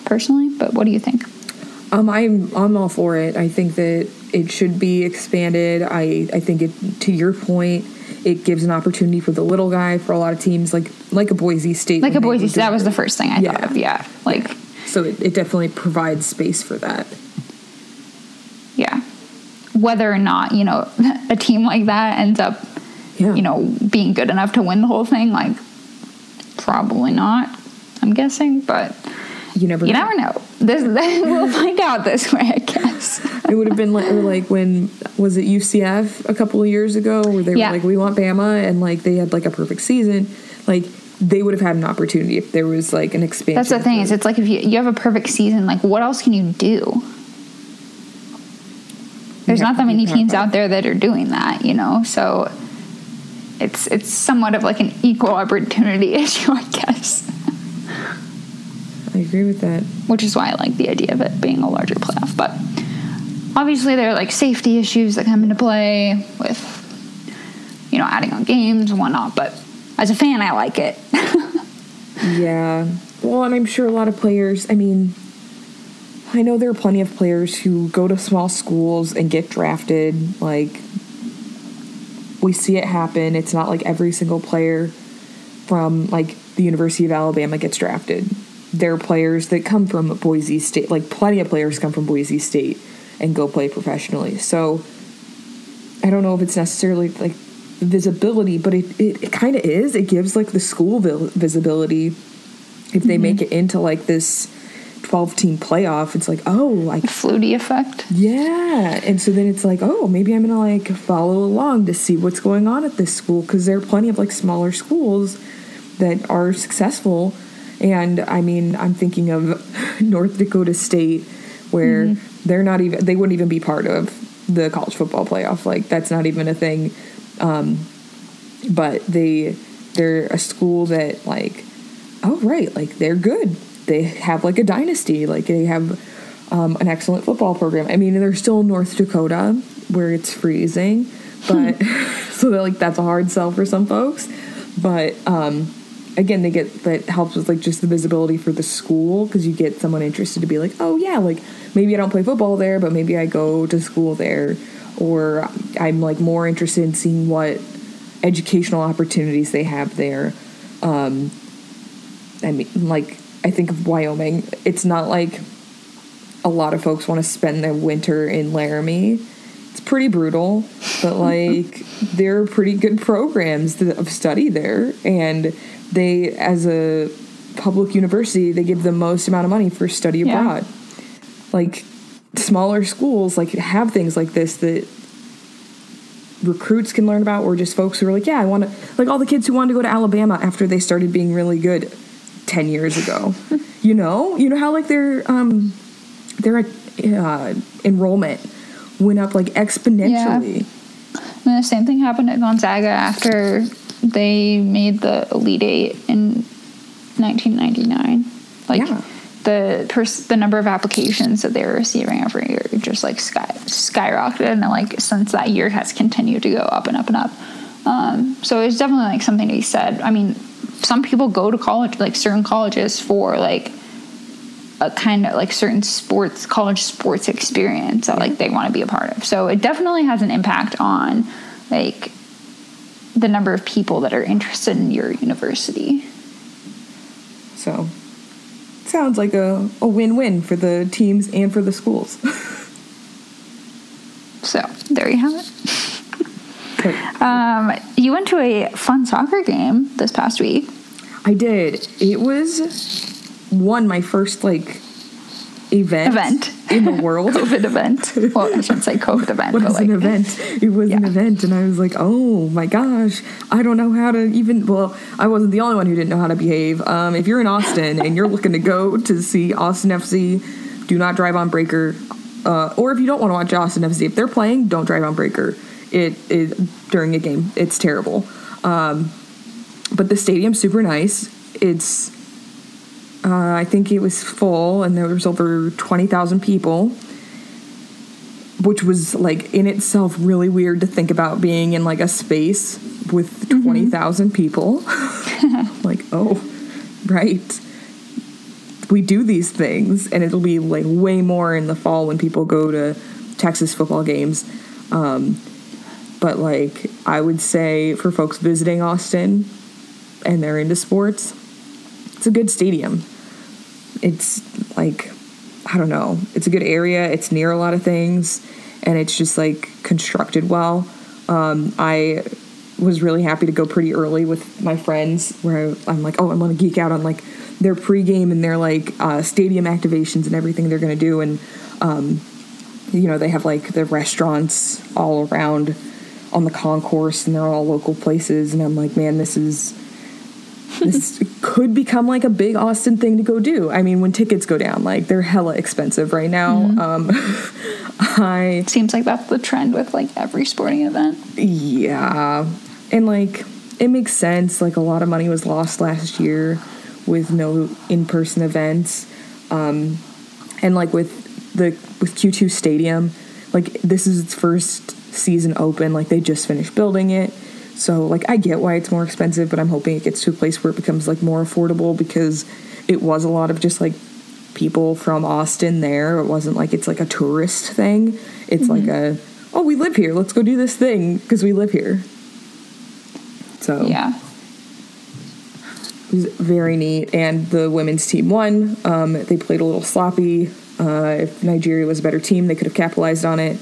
personally. 0.05 0.51
But 0.51 0.75
what 0.75 0.85
do 0.85 0.91
you 0.91 0.99
think? 0.99 1.25
Um, 1.93 2.11
I'm 2.11 2.55
I'm 2.55 2.77
all 2.77 2.89
for 2.89 3.17
it. 3.17 3.37
I 3.37 3.49
think 3.49 3.75
that 3.77 4.11
it 4.33 4.51
should 4.53 4.79
be 4.79 5.05
expanded. 5.05 5.83
I 5.83 6.29
I 6.33 6.41
think 6.41 6.63
it 6.63 6.71
to 7.01 7.13
your 7.13 7.33
point, 7.33 7.85
it 8.25 8.45
gives 8.45 8.65
an 8.65 8.71
opportunity 8.71 9.21
for 9.21 9.33
the 9.33 9.43
little 9.43 9.71
guy 9.71 9.99
for 9.99 10.13
a 10.13 10.19
lot 10.19 10.33
of 10.33 10.41
teams 10.41 10.73
like 10.73 10.91
like 11.13 11.31
a 11.31 11.35
Boise 11.35 11.75
State. 11.75 12.03
Like 12.03 12.15
a 12.15 12.21
Boise, 12.21 12.49
State, 12.49 12.61
that 12.61 12.73
was 12.73 12.85
the 12.85 12.91
first 12.93 13.17
thing 13.19 13.31
I 13.31 13.39
Yeah. 13.41 13.53
thought 13.53 13.71
of. 13.71 13.77
Yeah, 13.77 14.05
like 14.25 14.51
So 14.87 15.05
it, 15.05 15.21
it 15.21 15.35
definitely 15.35 15.69
provides 15.69 16.27
space 16.27 16.63
for 16.63 16.77
that. 16.79 17.07
yeah, 18.77 19.01
whether 19.75 20.11
or 20.13 20.19
not 20.19 20.53
you 20.53 20.65
know 20.65 20.89
a 21.31 21.37
team 21.37 21.65
like 21.65 21.87
that 21.87 22.19
ends 22.19 22.39
up 22.41 22.61
Yeah. 23.19 23.35
you 23.35 23.43
know 23.43 23.65
being 23.91 24.13
good 24.15 24.31
enough 24.31 24.53
to 24.53 24.63
win 24.63 24.81
the 24.83 24.87
whole 24.89 25.05
thing, 25.05 25.33
like 25.33 25.57
probably 26.57 27.13
not. 27.13 27.49
I'm 28.03 28.15
guessing, 28.15 28.61
but 28.61 28.95
you 29.55 29.69
never 29.69 29.87
you 29.87 29.93
know. 29.93 30.01
never 30.01 30.17
know. 30.17 30.43
This 30.61 30.83
we'll 30.83 31.51
find 31.53 31.79
out 31.79 32.05
this 32.05 32.33
way, 32.33 32.41
I 32.41 32.59
guess. 32.59 33.25
It 33.49 33.55
would 33.55 33.69
have 33.69 33.77
been 33.77 33.93
like, 33.93 34.07
or 34.07 34.23
like 34.23 34.51
when 34.51 34.91
was 35.17 35.37
it 35.37 35.45
UCF 35.45 36.29
a 36.29 36.35
couple 36.35 36.61
of 36.63 36.69
years 36.69 36.97
ago 36.97 37.23
where 37.23 37.43
they 37.45 37.55
Yeah. 37.55 37.71
were 37.71 37.77
like, 37.77 37.85
we 37.85 37.97
want 37.97 38.17
Bama, 38.17 38.65
and 38.69 38.81
like 38.81 39.05
they 39.05 39.17
had 39.17 39.33
like 39.33 39.47
a 39.47 39.51
perfect 39.51 39.83
season. 39.83 40.29
Like 40.67 40.83
they 41.21 41.43
would 41.45 41.55
have 41.55 41.61
had 41.61 41.77
an 41.77 41.85
opportunity 41.85 42.39
if 42.39 42.51
there 42.53 42.67
was 42.67 42.93
like 42.93 43.15
an 43.15 43.23
expansion. 43.23 43.55
That's 43.55 43.69
the 43.71 43.79
thing 43.79 44.01
is, 44.01 44.11
it's 44.11 44.25
like 44.25 44.39
if 44.39 44.49
you 44.49 44.59
you 44.59 44.77
have 44.79 44.87
a 44.89 44.93
perfect 44.93 45.29
season, 45.29 45.65
like 45.65 45.83
what 45.85 46.03
else 46.03 46.23
can 46.23 46.33
you 46.33 46.53
do? 46.53 47.03
There's 49.47 49.61
not 49.61 49.77
that 49.79 49.87
many 49.87 50.05
teams 50.07 50.35
out 50.35 50.53
there 50.53 50.69
that 50.69 50.85
are 50.87 50.95
doing 50.95 51.29
that, 51.31 51.65
you 51.65 51.73
know. 51.73 52.03
So 52.05 52.51
it's 53.61 53.87
it's 53.87 54.09
somewhat 54.11 54.55
of 54.55 54.63
like 54.63 54.81
an 54.81 54.93
equal 55.03 55.31
opportunity 55.31 56.15
issue, 56.25 56.53
I 56.53 56.65
guess. 56.65 57.25
I 59.15 59.19
agree 59.19 59.45
with 59.45 59.61
that. 59.61 59.83
Which 60.09 60.23
is 60.23 60.37
why 60.37 60.51
I 60.51 60.55
like 60.55 60.77
the 60.77 60.89
idea 60.89 61.13
of 61.13 61.21
it 61.21 61.41
being 61.41 61.63
a 61.63 61.69
larger 61.69 61.95
playoff. 61.95 62.37
But 62.37 62.51
obviously, 63.57 63.97
there 63.97 64.11
are 64.11 64.15
like 64.15 64.33
safety 64.33 64.79
issues 64.79 65.15
that 65.17 65.27
come 65.27 65.43
into 65.43 65.55
play 65.55 66.27
with 66.39 66.75
you 67.91 67.99
know 67.99 68.05
adding 68.05 68.33
on 68.33 68.45
games 68.45 68.91
and 68.91 69.01
whatnot. 69.01 69.35
But 69.35 69.61
as 69.97 70.11
a 70.11 70.15
fan, 70.15 70.43
I 70.43 70.53
like 70.53 70.79
it. 70.79 70.99
Yeah. 72.23 72.87
Well, 73.23 73.45
and 73.45 73.55
I'm 73.55 73.65
sure 73.65 73.87
a 73.87 73.91
lot 73.91 74.09
of 74.09 74.17
players, 74.17 74.71
I 74.71 74.75
mean, 74.75 75.15
I 76.33 76.43
know 76.43 76.59
there 76.59 76.71
are 76.71 76.75
plenty 76.75 77.01
of 77.01 77.15
players 77.17 77.59
who 77.59 77.89
go 77.89 78.09
to 78.09 78.19
small 78.19 78.49
schools 78.49 79.15
and 79.15 79.31
get 79.31 79.51
drafted. 79.51 80.41
Like, 80.41 80.81
we 82.43 82.53
see 82.53 82.77
it 82.77 82.85
happen. 82.85 83.35
It's 83.35 83.55
not 83.55 83.69
like 83.69 83.83
every 83.83 84.13
single 84.13 84.41
player 84.41 84.89
from, 85.67 86.07
like, 86.07 86.37
the 86.55 86.63
University 86.63 87.05
of 87.07 87.13
Alabama 87.13 87.59
gets 87.59 87.77
drafted. 87.77 88.29
There 88.73 88.95
are 88.95 88.99
players 88.99 89.49
that 89.49 89.65
come 89.65 89.87
from 89.87 90.17
Boise 90.19 90.59
State, 90.59 90.91
like, 90.91 91.09
plenty 91.11 91.41
of 91.41 91.49
players 91.49 91.79
come 91.79 91.93
from 91.93 92.07
Boise 92.07 92.39
State 92.39 92.79
and 93.19 93.35
go 93.35 93.49
play 93.49 93.69
professionally. 93.69 94.39
So, 94.39 94.83
I 96.03 96.11
don't 96.11 96.23
know 96.23 96.35
if 96.35 96.43
it's 96.43 96.57
necessarily 96.57 97.09
like 97.09 97.33
visibility, 97.33 98.59
but 98.59 98.75
it, 98.75 99.01
it, 99.01 99.23
it 99.25 99.33
kind 99.33 99.57
of 99.57 99.63
is. 99.63 99.95
It 99.95 100.09
gives 100.09 100.37
like 100.37 100.49
the 100.49 100.61
school 100.61 101.01
visibility. 101.01 102.09
If 102.09 103.03
they 103.03 103.19
make 103.19 103.37
mm-hmm. 103.37 103.45
it 103.45 103.53
into 103.53 103.81
like 103.81 104.07
this 104.07 104.47
12 105.03 105.37
team 105.37 105.59
playoff, 105.59 106.15
it's 106.15 106.29
like, 106.29 106.41
oh, 106.47 106.69
like, 106.69 107.03
Flutie 107.05 107.55
effect. 107.55 108.07
yeah. 108.11 109.01
And 109.05 109.21
so 109.21 109.31
then 109.31 109.47
it's 109.47 109.65
like, 109.65 109.81
oh, 109.83 110.09
maybe 110.09 110.35
I'm 110.35 110.47
going 110.47 110.55
to 110.55 110.59
like 110.59 110.97
follow 110.97 111.39
along 111.39 111.87
to 111.87 111.95
see 111.95 112.17
what's 112.17 112.41
going 112.41 112.67
on 112.67 112.85
at 112.85 112.97
this 112.97 113.15
school 113.15 113.43
because 113.43 113.67
there 113.67 113.79
are 113.79 113.83
plenty 113.83 114.09
of 114.09 114.19
like 114.19 114.33
smaller 114.33 114.73
schools 114.73 115.39
that 115.99 116.29
are 116.31 116.53
successful. 116.53 117.35
And 117.81 118.21
I 118.21 118.41
mean, 118.41 118.77
I'm 118.77 118.95
thinking 118.95 119.31
of 119.31 120.01
North 120.01 120.39
Dakota 120.39 120.75
State 120.75 121.23
where 121.71 122.15
they're 122.47 122.63
not 122.63 122.81
even, 122.81 123.05
they 123.05 123.15
wouldn't 123.15 123.35
even 123.35 123.49
be 123.49 123.61
part 123.61 123.87
of 123.87 124.13
the 124.53 124.71
college 124.71 124.97
football 124.97 125.27
playoff. 125.27 125.67
Like, 125.67 125.89
that's 125.89 126.11
not 126.11 126.27
even 126.27 126.49
a 126.49 126.55
thing. 126.55 126.93
Um, 127.41 127.79
but 128.69 129.05
they 129.07 129.57
they're 129.95 130.27
a 130.27 130.39
school 130.39 130.87
that 130.87 131.27
like 131.27 131.65
oh 132.23 132.39
right 132.43 132.75
like 132.75 132.97
they're 132.97 133.17
good. 133.17 133.51
They 133.87 134.03
have 134.03 134.45
like 134.45 134.59
a 134.59 134.65
dynasty. 134.65 135.27
Like 135.27 135.47
they 135.47 135.65
have 135.65 136.53
um, 136.53 136.77
an 136.77 136.89
excellent 136.89 137.25
football 137.25 137.55
program. 137.55 137.87
I 137.89 137.97
mean 137.97 138.15
they're 138.15 138.35
still 138.35 138.63
north 138.63 138.97
dakota 138.97 139.61
where 139.91 140.13
it's 140.13 140.33
freezing, 140.33 141.07
but 141.49 141.83
so 142.31 142.51
they're 142.51 142.63
like 142.63 142.79
that's 142.79 142.99
a 142.99 143.03
hard 143.03 143.31
sell 143.31 143.51
for 143.51 143.65
some 143.65 143.87
folks. 143.87 144.29
But 144.81 145.15
um, 145.27 145.73
again, 146.19 146.43
they 146.43 146.51
get 146.51 146.83
that 146.83 147.05
helps 147.05 147.37
with 147.37 147.49
like 147.49 147.61
just 147.61 147.81
the 147.81 147.87
visibility 147.87 148.37
for 148.37 148.51
the 148.51 148.63
school 148.63 149.27
because 149.27 149.47
you 149.47 149.55
get 149.55 149.77
someone 149.77 150.03
interested 150.03 150.41
to 150.41 150.47
be 150.47 150.59
like, 150.59 150.73
oh 150.81 150.97
yeah, 150.97 151.19
like 151.19 151.39
maybe 151.75 151.95
I 151.95 151.97
don't 151.97 152.11
play 152.11 152.25
football 152.25 152.57
there, 152.57 152.81
but 152.81 152.93
maybe 152.93 153.17
I 153.17 153.27
go 153.27 153.67
to 153.67 153.81
school 153.81 154.17
there, 154.17 154.57
or 154.99 155.49
I'm 155.81 156.01
like 156.01 156.19
more 156.19 156.47
interested 156.47 156.83
in 156.83 156.93
seeing 156.93 157.29
what 157.29 157.61
educational 158.23 158.83
opportunities 158.83 159.53
they 159.53 159.63
have 159.63 159.97
there. 159.97 160.35
Um, 160.83 161.31
I 162.43 162.51
mean, 162.51 162.69
like 162.75 163.13
I 163.45 163.53
think 163.53 163.71
of 163.71 163.87
Wyoming, 163.87 164.43
it's 164.65 164.85
not 164.85 165.09
like 165.09 165.41
a 166.45 166.49
lot 166.49 166.75
of 166.75 166.83
folks 166.83 167.07
want 167.07 167.23
to 167.23 167.29
spend 167.29 167.63
their 167.63 167.75
winter 167.75 168.29
in 168.29 168.53
Laramie. 168.53 169.21
It's 169.71 169.81
pretty 169.81 170.09
brutal, 170.09 170.65
but 171.01 171.15
like 171.17 171.79
there 172.01 172.41
are 172.41 172.47
pretty 172.49 172.75
good 172.75 173.01
programs 173.01 173.81
of 173.81 174.09
study 174.09 174.49
there, 174.49 174.95
and 175.05 175.55
they, 175.93 176.31
as 176.37 176.67
a 176.67 177.11
public 177.57 177.95
university, 177.95 178.53
they 178.53 178.65
give 178.65 178.83
the 178.83 178.93
most 178.93 179.29
amount 179.29 179.45
of 179.45 179.51
money 179.51 179.71
for 179.71 179.89
study 179.89 180.21
Yeah. 180.21 180.41
abroad. 180.41 180.67
Like 181.53 181.85
smaller 182.37 182.85
schools, 182.85 183.37
like 183.39 183.51
have 183.51 183.93
things 183.93 184.17
like 184.17 184.33
this 184.33 184.57
that 184.59 184.87
recruits 186.45 186.93
can 186.93 187.07
learn 187.07 187.23
about, 187.23 187.45
or 187.45 187.57
just 187.57 187.75
folks 187.75 187.99
who 187.99 188.09
are 188.09 188.13
like, 188.13 188.27
yeah, 188.27 188.41
I 188.41 188.45
want 188.45 188.65
to, 188.65 188.71
like 188.97 189.09
all 189.09 189.19
the 189.19 189.27
kids 189.27 189.47
who 189.47 189.55
wanted 189.55 189.69
to 189.69 189.75
go 189.75 189.83
to 189.83 189.89
Alabama 189.89 190.39
after 190.41 190.67
they 190.67 190.79
started 190.79 191.13
being 191.13 191.35
really 191.35 191.59
good 191.59 191.93
ten 192.47 192.69
years 192.69 192.97
ago. 192.97 193.35
you 193.83 193.95
know, 193.95 194.37
you 194.37 194.49
know 194.49 194.57
how 194.57 194.73
like 194.73 194.89
their 194.89 195.29
um 195.31 195.73
their 196.41 196.59
uh, 196.59 197.55
enrollment 197.85 198.41
went 199.01 199.19
up 199.19 199.35
like 199.35 199.47
exponentially. 199.55 200.65
And 201.45 201.59
the 201.59 201.67
same 201.67 201.87
thing 201.87 202.01
happened 202.01 202.31
at 202.31 202.41
Gonzaga 202.41 202.89
after 202.89 203.65
they 204.03 204.59
made 204.59 205.01
the 205.01 205.27
Elite 205.33 205.63
Eight 205.63 205.97
in 206.09 206.45
1999. 207.17 208.25
Like 208.69 208.87
Yeah. 208.89 209.01
the 209.45 209.87
pers- 209.89 210.27
the 210.27 210.37
number 210.37 210.59
of 210.59 210.67
applications 210.67 211.43
that 211.43 211.53
they 211.55 211.65
were 211.65 211.73
receiving 211.75 212.21
every 212.23 212.47
year 212.49 212.63
just 212.79 213.03
like 213.03 213.19
sky 213.21 213.47
skyrocketed, 213.67 214.53
and 214.53 214.61
like 214.61 215.01
since 215.01 215.33
that 215.33 215.51
year 215.51 215.69
has 215.69 215.93
continued 215.93 216.43
to 216.45 216.51
go 216.51 216.59
up 216.59 216.87
and 216.87 216.97
up 216.97 217.07
and 217.09 217.17
up. 217.17 217.31
Um, 217.87 218.37
so 218.43 218.61
it's 218.61 218.77
definitely 218.79 219.07
like 219.07 219.23
something 219.23 219.49
to 219.49 219.55
be 219.55 219.63
said. 219.63 220.01
I 220.01 220.11
mean, 220.11 220.35
some 220.83 221.03
people 221.03 221.29
go 221.29 221.51
to 221.51 221.59
college, 221.59 221.99
like 221.99 222.15
certain 222.17 222.45
colleges, 222.45 223.01
for 223.01 223.37
like 223.39 223.73
a 224.81 224.91
kind 224.91 225.27
of 225.27 225.35
like 225.35 225.51
certain 225.53 225.83
sports 225.83 226.47
college 226.47 226.83
sports 226.83 227.29
experience 227.29 228.07
that 228.07 228.19
like 228.19 228.39
they 228.39 228.49
want 228.49 228.69
to 228.69 228.73
be 228.73 228.81
a 228.83 228.87
part 228.87 229.11
of 229.17 229.25
so 229.25 229.49
it 229.49 229.61
definitely 229.61 230.05
has 230.05 230.23
an 230.23 230.31
impact 230.31 230.77
on 230.79 231.25
like 231.69 232.13
the 233.19 233.29
number 233.29 233.55
of 233.55 233.65
people 233.65 234.01
that 234.01 234.13
are 234.13 234.23
interested 234.23 234.77
in 234.77 234.91
your 234.91 235.13
university 235.13 236.03
So 237.57 237.89
sounds 238.85 239.19
like 239.19 239.35
a, 239.35 239.69
a 239.83 239.87
win-win 239.87 240.43
for 240.43 240.57
the 240.57 240.89
teams 240.91 241.29
and 241.33 241.53
for 241.53 241.61
the 241.61 241.73
schools. 241.73 242.13
so 244.43 244.61
there 244.91 245.11
you 245.11 245.19
have 245.19 245.35
it 245.35 245.51
um, 247.21 247.73
you 247.97 248.13
went 248.13 248.29
to 248.29 248.39
a 248.39 248.71
fun 248.71 249.05
soccer 249.05 249.43
game 249.43 249.91
this 249.97 250.13
past 250.13 250.41
week 250.41 250.71
I 251.29 251.35
did. 251.35 251.87
It 252.01 252.21
was 252.21 253.47
one 253.51 253.87
my 253.87 254.01
first 254.01 254.45
like 254.45 254.81
event 255.73 256.09
Event. 256.15 256.73
in 256.73 256.85
the 256.85 257.03
world. 257.03 257.33
covid 257.39 257.65
event 257.65 258.13
well 258.35 258.53
i 258.55 258.61
shouldn't 258.61 258.85
say 258.85 258.97
covid 258.97 259.29
event 259.37 259.53
What 259.55 259.63
but 259.63 259.73
like 259.73 259.85
an 259.89 259.93
event? 259.95 260.39
It 260.63 260.71
was 260.71 260.91
an 260.91 261.05
event, 261.05 261.45
and 261.45 261.53
I 261.55 261.65
was 261.65 261.79
like, 261.79 261.93
"Oh 261.97 262.49
my 262.49 262.67
gosh, 262.67 263.23
I 263.51 263.63
don't 263.63 263.77
know 263.77 263.93
how 263.93 264.11
to 264.13 264.25
even." 264.33 264.67
Well, 264.67 264.97
I 265.19 265.27
wasn't 265.29 265.53
the 265.53 265.61
only 265.61 265.77
one 265.77 265.87
who 265.87 265.95
didn't 265.95 266.09
know 266.11 266.19
how 266.19 266.27
to 266.29 266.37
behave. 266.37 266.81
Um, 266.83 267.15
if 267.15 267.27
you're 267.27 267.41
in 267.41 267.47
Austin 267.47 268.01
and 268.05 268.17
you're 268.17 268.29
looking 268.29 268.53
to 268.53 268.59
go 268.59 268.97
to 268.97 269.23
see 269.23 269.53
Austin 269.55 269.91
FC, 269.91 270.87
do 270.87 270.99
not 270.99 271.17
drive 271.17 271.37
on 271.37 271.51
Braker. 271.51 271.95
Uh, 272.47 272.73
or 272.77 272.93
if 272.93 272.99
you 272.99 273.07
don't 273.07 273.21
want 273.21 273.31
to 273.31 273.35
watch 273.35 273.53
Austin 273.53 273.83
FC, 273.83 274.07
if 274.07 274.15
they're 274.15 274.29
playing, 274.29 274.69
don't 274.69 274.85
drive 274.87 275.03
on 275.03 275.15
Braker. 275.15 275.57
It 275.93 276.15
is 276.31 276.53
during 276.91 277.15
a 277.15 277.19
game. 277.19 277.53
It's 277.57 277.79
terrible. 277.79 278.27
Um, 278.65 279.11
but 279.95 280.09
the 280.09 280.17
stadium's 280.17 280.59
super 280.61 280.83
nice. 280.83 281.29
It's 281.63 282.11
uh, 283.25 283.55
I 283.55 283.65
think 283.65 283.91
it 283.91 284.01
was 284.01 284.23
full, 284.23 284.83
and 284.83 284.97
there 284.97 285.07
was 285.07 285.27
over 285.27 285.71
twenty 285.71 286.07
thousand 286.07 286.41
people 286.41 286.93
which 288.63 288.83
was 288.83 289.15
like 289.15 289.55
in 289.55 289.67
itself 289.67 290.17
really 290.19 290.49
weird 290.49 290.81
to 290.81 290.87
think 290.87 291.11
about 291.11 291.41
being 291.41 291.75
in 291.75 291.85
like 291.85 292.01
a 292.01 292.09
space 292.09 292.79
with 293.13 293.49
20,000 293.49 294.33
people. 294.35 294.81
like, 295.85 296.01
oh, 296.13 296.43
right. 297.07 297.61
We 298.91 299.03
do 299.03 299.23
these 299.23 299.51
things 299.51 300.11
and 300.11 300.25
it'll 300.25 300.41
be 300.41 300.59
like 300.59 300.85
way 300.87 301.23
more 301.23 301.55
in 301.55 301.67
the 301.67 301.77
fall 301.77 302.07
when 302.07 302.19
people 302.19 302.45
go 302.45 302.71
to 302.71 303.01
Texas 303.37 303.75
football 303.75 304.03
games. 304.03 304.45
Um, 304.91 305.41
but 306.21 306.39
like 306.39 306.91
I 307.07 307.21
would 307.21 307.41
say 307.41 307.95
for 307.95 308.11
folks 308.11 308.39
visiting 308.39 308.83
Austin 308.83 309.45
and 310.27 310.43
they're 310.43 310.59
into 310.59 310.75
sports, 310.75 311.33
it's 312.19 312.27
a 312.27 312.33
good 312.33 312.51
stadium. 312.51 313.05
It's 314.03 314.77
like 314.77 315.11
I 315.73 315.79
don't 315.79 315.89
know. 315.89 316.19
It's 316.35 316.47
a 316.47 316.51
good 316.51 316.63
area. 316.63 317.11
It's 317.11 317.31
near 317.31 317.51
a 317.51 317.57
lot 317.57 317.75
of 317.75 317.83
things, 317.83 318.45
and 318.83 318.99
it's 318.99 319.17
just 319.17 319.39
like 319.39 319.69
constructed 319.83 320.49
well. 320.49 320.89
Um, 321.29 321.75
I 321.79 322.25
was 322.79 323.03
really 323.03 323.23
happy 323.23 323.47
to 323.47 323.53
go 323.53 323.67
pretty 323.67 323.95
early 323.95 324.25
with 324.25 324.63
my 324.63 324.77
friends, 324.77 325.39
where 325.43 325.69
I, 325.69 325.75
I'm 325.87 326.03
like, 326.03 326.21
oh, 326.21 326.31
I'm 326.31 326.41
gonna 326.41 326.55
geek 326.55 326.77
out 326.77 326.91
on 326.91 327.05
like 327.05 327.23
their 327.61 327.77
pregame 327.77 328.33
and 328.33 328.43
their 328.43 328.57
like 328.57 328.99
uh, 328.99 329.23
stadium 329.23 329.67
activations 329.67 330.27
and 330.27 330.35
everything 330.35 330.69
they're 330.69 330.79
gonna 330.81 330.97
do, 330.97 331.21
and 331.21 331.39
um, 331.81 332.21
you 332.91 333.07
know 333.07 333.19
they 333.19 333.29
have 333.29 333.45
like 333.45 333.75
the 333.75 333.85
restaurants 333.85 334.97
all 334.97 335.29
around 335.29 335.77
on 336.33 336.45
the 336.45 336.51
concourse, 336.51 337.29
and 337.29 337.37
they're 337.37 337.47
all 337.47 337.65
local 337.65 337.95
places, 337.95 338.55
and 338.55 338.63
I'm 338.63 338.75
like, 338.75 338.97
man, 338.97 339.19
this 339.19 339.37
is 339.37 339.78
this 340.81 341.23
could 341.43 341.75
become 341.75 342.07
like 342.07 342.25
a 342.25 342.31
big 342.31 342.57
Austin 342.57 342.97
thing 342.97 343.17
to 343.17 343.23
go 343.23 343.41
do. 343.41 343.71
I 343.71 343.83
mean, 343.83 344.01
when 344.01 344.13
tickets 344.13 344.47
go 344.47 344.59
down, 344.59 344.85
like 344.85 345.07
they're 345.07 345.23
hella 345.23 345.55
expensive 345.55 346.13
right 346.13 346.31
now. 346.31 346.57
Um, 346.57 347.11
I 348.01 348.65
seems 348.67 348.93
like 348.93 349.05
that's 349.05 349.29
the 349.29 349.39
trend 349.39 349.75
with 349.75 349.93
like 349.95 350.09
every 350.17 350.45
sporting 350.45 350.83
event 350.83 351.19
yeah, 351.37 352.47
and 352.93 353.07
like 353.07 353.45
it 353.81 353.89
makes 353.89 354.13
sense. 354.13 354.61
Like 354.61 354.77
a 354.77 354.81
lot 354.81 355.03
of 355.03 355.09
money 355.09 355.29
was 355.29 355.47
lost 355.47 355.81
last 355.81 356.21
year 356.21 356.61
with 357.07 357.31
no 357.31 357.69
in-person 357.89 358.43
events, 358.43 359.07
um, 359.51 359.99
and 360.63 360.75
like 360.75 360.93
with 360.93 361.55
the 361.55 361.71
with 362.01 362.15
Q2 362.15 362.51
Stadium, 362.51 363.13
like 363.53 363.73
this 363.83 364.07
is 364.07 364.21
its 364.23 364.35
first 364.35 364.91
season 365.13 365.55
open. 365.57 365.93
Like 365.93 366.09
they 366.09 366.21
just 366.21 366.47
finished 366.47 366.75
building 366.75 367.11
it. 367.11 367.33
So 367.79 368.07
like 368.07 368.29
I 368.29 368.37
get 368.37 368.59
why 368.61 368.75
it's 368.75 368.91
more 368.91 369.05
expensive, 369.05 369.51
but 369.51 369.59
I'm 369.59 369.69
hoping 369.69 369.97
it 369.97 370.03
gets 370.03 370.23
to 370.25 370.31
a 370.31 370.33
place 370.33 370.63
where 370.63 370.73
it 370.73 370.77
becomes 370.77 371.07
like 371.07 371.23
more 371.23 371.43
affordable 371.43 371.97
because 371.97 372.45
it 372.89 373.01
was 373.01 373.25
a 373.25 373.29
lot 373.29 373.51
of 373.51 373.61
just 373.61 373.81
like 373.81 373.95
people 374.55 374.95
from 374.95 375.25
Austin 375.25 375.81
there. 375.81 376.19
It 376.19 376.27
wasn't 376.27 376.57
like 376.57 376.75
it's 376.75 376.89
like 376.89 377.01
a 377.01 377.07
tourist 377.07 377.71
thing. 377.73 378.19
It's 378.49 378.69
like 378.69 378.89
a 378.89 379.17
oh 379.55 379.63
we 379.63 379.77
live 379.77 379.95
here, 379.97 380.13
let's 380.13 380.33
go 380.33 380.43
do 380.43 380.57
this 380.57 380.77
thing 380.77 381.19
because 381.19 381.45
we 381.45 381.53
live 381.53 381.71
here. 381.71 382.03
So 383.61 383.87
yeah 383.87 384.19
it 386.09 386.15
was 386.15 386.27
very 386.35 386.77
neat. 386.77 387.15
And 387.15 387.47
the 387.49 387.71
women's 387.71 388.07
team 388.07 388.31
won. 388.31 388.77
Um, 388.85 389.13
they 389.13 389.37
played 389.37 389.61
a 389.61 389.65
little 389.65 389.83
sloppy. 389.83 390.49
Uh, 390.81 391.19
if 391.21 391.43
Nigeria 391.43 391.87
was 391.87 391.99
a 391.99 392.03
better 392.03 392.21
team, 392.21 392.47
they 392.47 392.55
could 392.55 392.67
have 392.67 392.75
capitalized 392.75 393.25
on 393.25 393.39
it. 393.39 393.59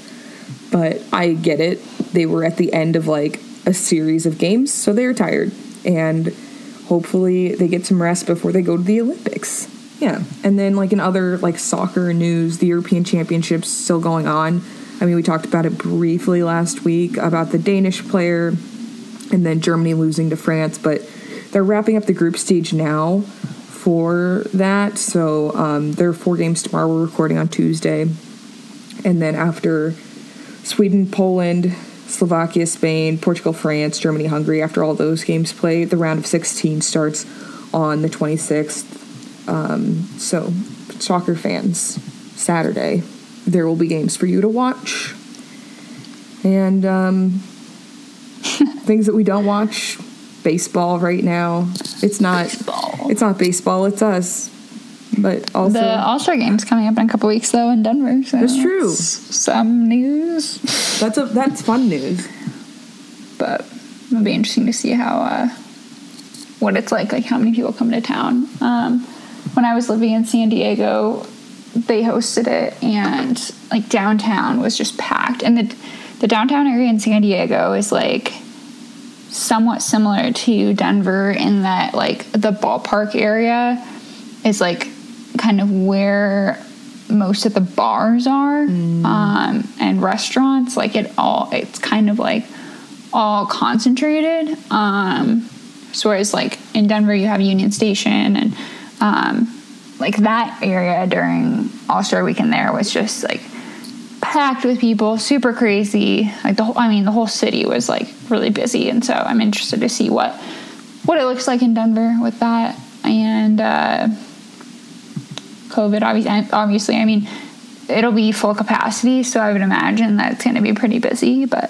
But 0.71 1.01
I 1.11 1.33
get 1.33 1.59
it. 1.59 1.83
They 2.13 2.25
were 2.25 2.45
at 2.45 2.57
the 2.57 2.71
end 2.71 2.95
of 2.95 3.07
like 3.07 3.41
a 3.67 3.73
series 3.73 4.25
of 4.25 4.39
games, 4.39 4.73
so 4.73 4.93
they're 4.93 5.13
tired. 5.13 5.51
And 5.85 6.33
hopefully 6.87 7.53
they 7.53 7.67
get 7.67 7.85
some 7.85 8.01
rest 8.01 8.25
before 8.25 8.51
they 8.51 8.61
go 8.61 8.77
to 8.77 8.83
the 8.83 9.01
Olympics. 9.01 9.67
Yeah. 9.99 10.23
And 10.43 10.57
then 10.57 10.75
like 10.75 10.93
in 10.93 10.99
other 10.99 11.37
like 11.37 11.59
soccer 11.59 12.13
news, 12.13 12.59
the 12.59 12.67
European 12.67 13.03
Championships 13.03 13.69
still 13.69 13.99
going 13.99 14.27
on. 14.27 14.61
I 15.01 15.05
mean, 15.05 15.15
we 15.15 15.21
talked 15.21 15.45
about 15.45 15.65
it 15.65 15.77
briefly 15.77 16.43
last 16.43 16.83
week 16.83 17.17
about 17.17 17.51
the 17.51 17.59
Danish 17.59 18.07
player 18.07 18.49
and 19.31 19.45
then 19.45 19.59
Germany 19.59 19.93
losing 19.93 20.29
to 20.29 20.37
France, 20.37 20.77
but 20.77 21.01
they're 21.51 21.63
wrapping 21.63 21.97
up 21.97 22.05
the 22.05 22.13
group 22.13 22.37
stage 22.37 22.73
now 22.73 23.19
for 23.19 24.43
that. 24.53 24.97
So 24.97 25.53
um, 25.55 25.91
there 25.93 26.09
are 26.09 26.13
four 26.13 26.37
games 26.37 26.63
tomorrow. 26.63 26.87
We're 26.87 27.05
recording 27.05 27.37
on 27.37 27.49
Tuesday. 27.49 28.01
And 29.03 29.21
then 29.21 29.35
after 29.35 29.91
Sweden, 30.63 31.09
Poland, 31.09 31.75
Slovakia, 32.07 32.65
Spain, 32.65 33.17
Portugal, 33.17 33.53
France, 33.53 33.99
Germany, 33.99 34.25
Hungary, 34.25 34.61
after 34.61 34.83
all 34.83 34.95
those 34.95 35.23
games 35.23 35.53
play, 35.53 35.83
the 35.83 35.97
round 35.97 36.19
of 36.19 36.25
16 36.25 36.81
starts 36.81 37.25
on 37.73 38.01
the 38.01 38.09
26th. 38.09 39.47
Um, 39.47 40.03
so, 40.17 40.51
soccer 40.99 41.35
fans, 41.35 42.01
Saturday, 42.39 43.03
there 43.45 43.67
will 43.67 43.75
be 43.75 43.87
games 43.87 44.15
for 44.15 44.25
you 44.25 44.41
to 44.41 44.49
watch. 44.49 45.13
And 46.43 46.85
um, 46.85 47.29
things 48.85 49.05
that 49.05 49.15
we 49.15 49.23
don't 49.23 49.45
watch 49.45 49.97
baseball 50.43 50.99
right 50.99 51.23
now. 51.23 51.67
It's 52.01 52.21
not 52.21 52.45
Baseball. 52.45 53.11
it's 53.11 53.21
not 53.21 53.37
baseball, 53.37 53.85
it's 53.85 54.01
us. 54.01 54.49
But 55.17 55.55
also 55.55 55.79
The 55.79 55.99
All 55.99 56.19
Star 56.19 56.37
game's 56.37 56.63
coming 56.63 56.87
up 56.87 56.97
in 56.97 57.07
a 57.07 57.09
couple 57.09 57.27
weeks 57.29 57.51
though 57.51 57.69
in 57.71 57.83
Denver. 57.83 58.23
So 58.23 58.37
That's 58.37 58.55
true. 58.59 58.89
Some 58.91 59.87
news, 59.87 60.59
that's 60.99 61.17
a 61.17 61.25
that's 61.25 61.61
fun 61.61 61.89
news. 61.89 62.27
but 63.37 63.65
it'll 64.11 64.23
be 64.23 64.33
interesting 64.33 64.65
to 64.67 64.73
see 64.73 64.91
how 64.91 65.19
uh, 65.21 65.49
what 66.59 66.75
it's 66.77 66.91
like, 66.91 67.11
like 67.11 67.25
how 67.25 67.37
many 67.37 67.53
people 67.53 67.73
come 67.73 67.91
to 67.91 68.01
town. 68.01 68.47
Um, 68.61 69.01
when 69.53 69.65
I 69.65 69.73
was 69.75 69.89
living 69.89 70.11
in 70.13 70.25
San 70.25 70.49
Diego, 70.49 71.25
they 71.75 72.01
hosted 72.03 72.47
it, 72.47 72.81
and 72.83 73.39
like 73.71 73.89
downtown 73.89 74.61
was 74.61 74.77
just 74.77 74.97
packed, 74.97 75.41
and 75.43 75.57
the 75.57 75.75
the 76.19 76.27
downtown 76.27 76.67
area 76.67 76.89
in 76.89 76.99
San 76.99 77.21
Diego 77.21 77.73
is 77.73 77.91
like 77.91 78.33
somewhat 79.29 79.81
similar 79.81 80.31
to 80.31 80.73
Denver 80.73 81.31
in 81.31 81.63
that 81.63 81.93
like 81.93 82.31
the 82.31 82.51
ballpark 82.51 83.13
area 83.15 83.83
is 84.45 84.61
like 84.61 84.87
kind 85.37 85.61
of 85.61 85.71
where 85.71 86.63
most 87.09 87.45
of 87.45 87.53
the 87.53 87.61
bars 87.61 88.27
are 88.27 88.63
um, 88.63 89.67
and 89.79 90.01
restaurants 90.01 90.75
like 90.75 90.95
it 90.95 91.11
all 91.17 91.49
it's 91.51 91.79
kind 91.79 92.09
of 92.09 92.19
like 92.19 92.45
all 93.13 93.45
concentrated 93.45 94.57
um, 94.71 95.41
so 95.93 96.09
whereas 96.09 96.33
like 96.33 96.59
in 96.75 96.87
denver 96.87 97.15
you 97.15 97.27
have 97.27 97.41
union 97.41 97.71
station 97.71 98.35
and 98.35 98.57
um, 98.99 99.61
like 99.99 100.17
that 100.17 100.59
area 100.61 101.07
during 101.07 101.69
all-star 101.89 102.23
weekend 102.23 102.51
there 102.51 102.73
was 102.73 102.91
just 102.91 103.23
like 103.23 103.41
packed 104.21 104.65
with 104.65 104.79
people 104.79 105.17
super 105.17 105.53
crazy 105.53 106.29
like 106.43 106.57
the 106.57 106.63
whole 106.63 106.77
i 106.77 106.89
mean 106.89 107.05
the 107.05 107.11
whole 107.11 107.27
city 107.27 107.65
was 107.65 107.87
like 107.87 108.07
really 108.29 108.49
busy 108.49 108.89
and 108.89 109.05
so 109.05 109.13
i'm 109.13 109.39
interested 109.39 109.79
to 109.79 109.87
see 109.87 110.09
what 110.09 110.35
what 111.05 111.17
it 111.17 111.23
looks 111.23 111.47
like 111.47 111.61
in 111.61 111.73
denver 111.73 112.17
with 112.21 112.37
that 112.39 112.77
and 113.05 113.61
uh 113.61 114.07
covid 115.77 116.01
obviously 116.01 116.51
obviously 116.51 116.95
i 116.95 117.05
mean 117.05 117.27
it'll 117.87 118.11
be 118.11 118.31
full 118.31 118.55
capacity 118.55 119.23
so 119.23 119.39
i 119.39 119.51
would 119.53 119.61
imagine 119.61 120.17
that 120.17 120.33
it's 120.33 120.43
going 120.43 120.55
to 120.55 120.61
be 120.61 120.73
pretty 120.73 120.99
busy 120.99 121.45
but 121.45 121.69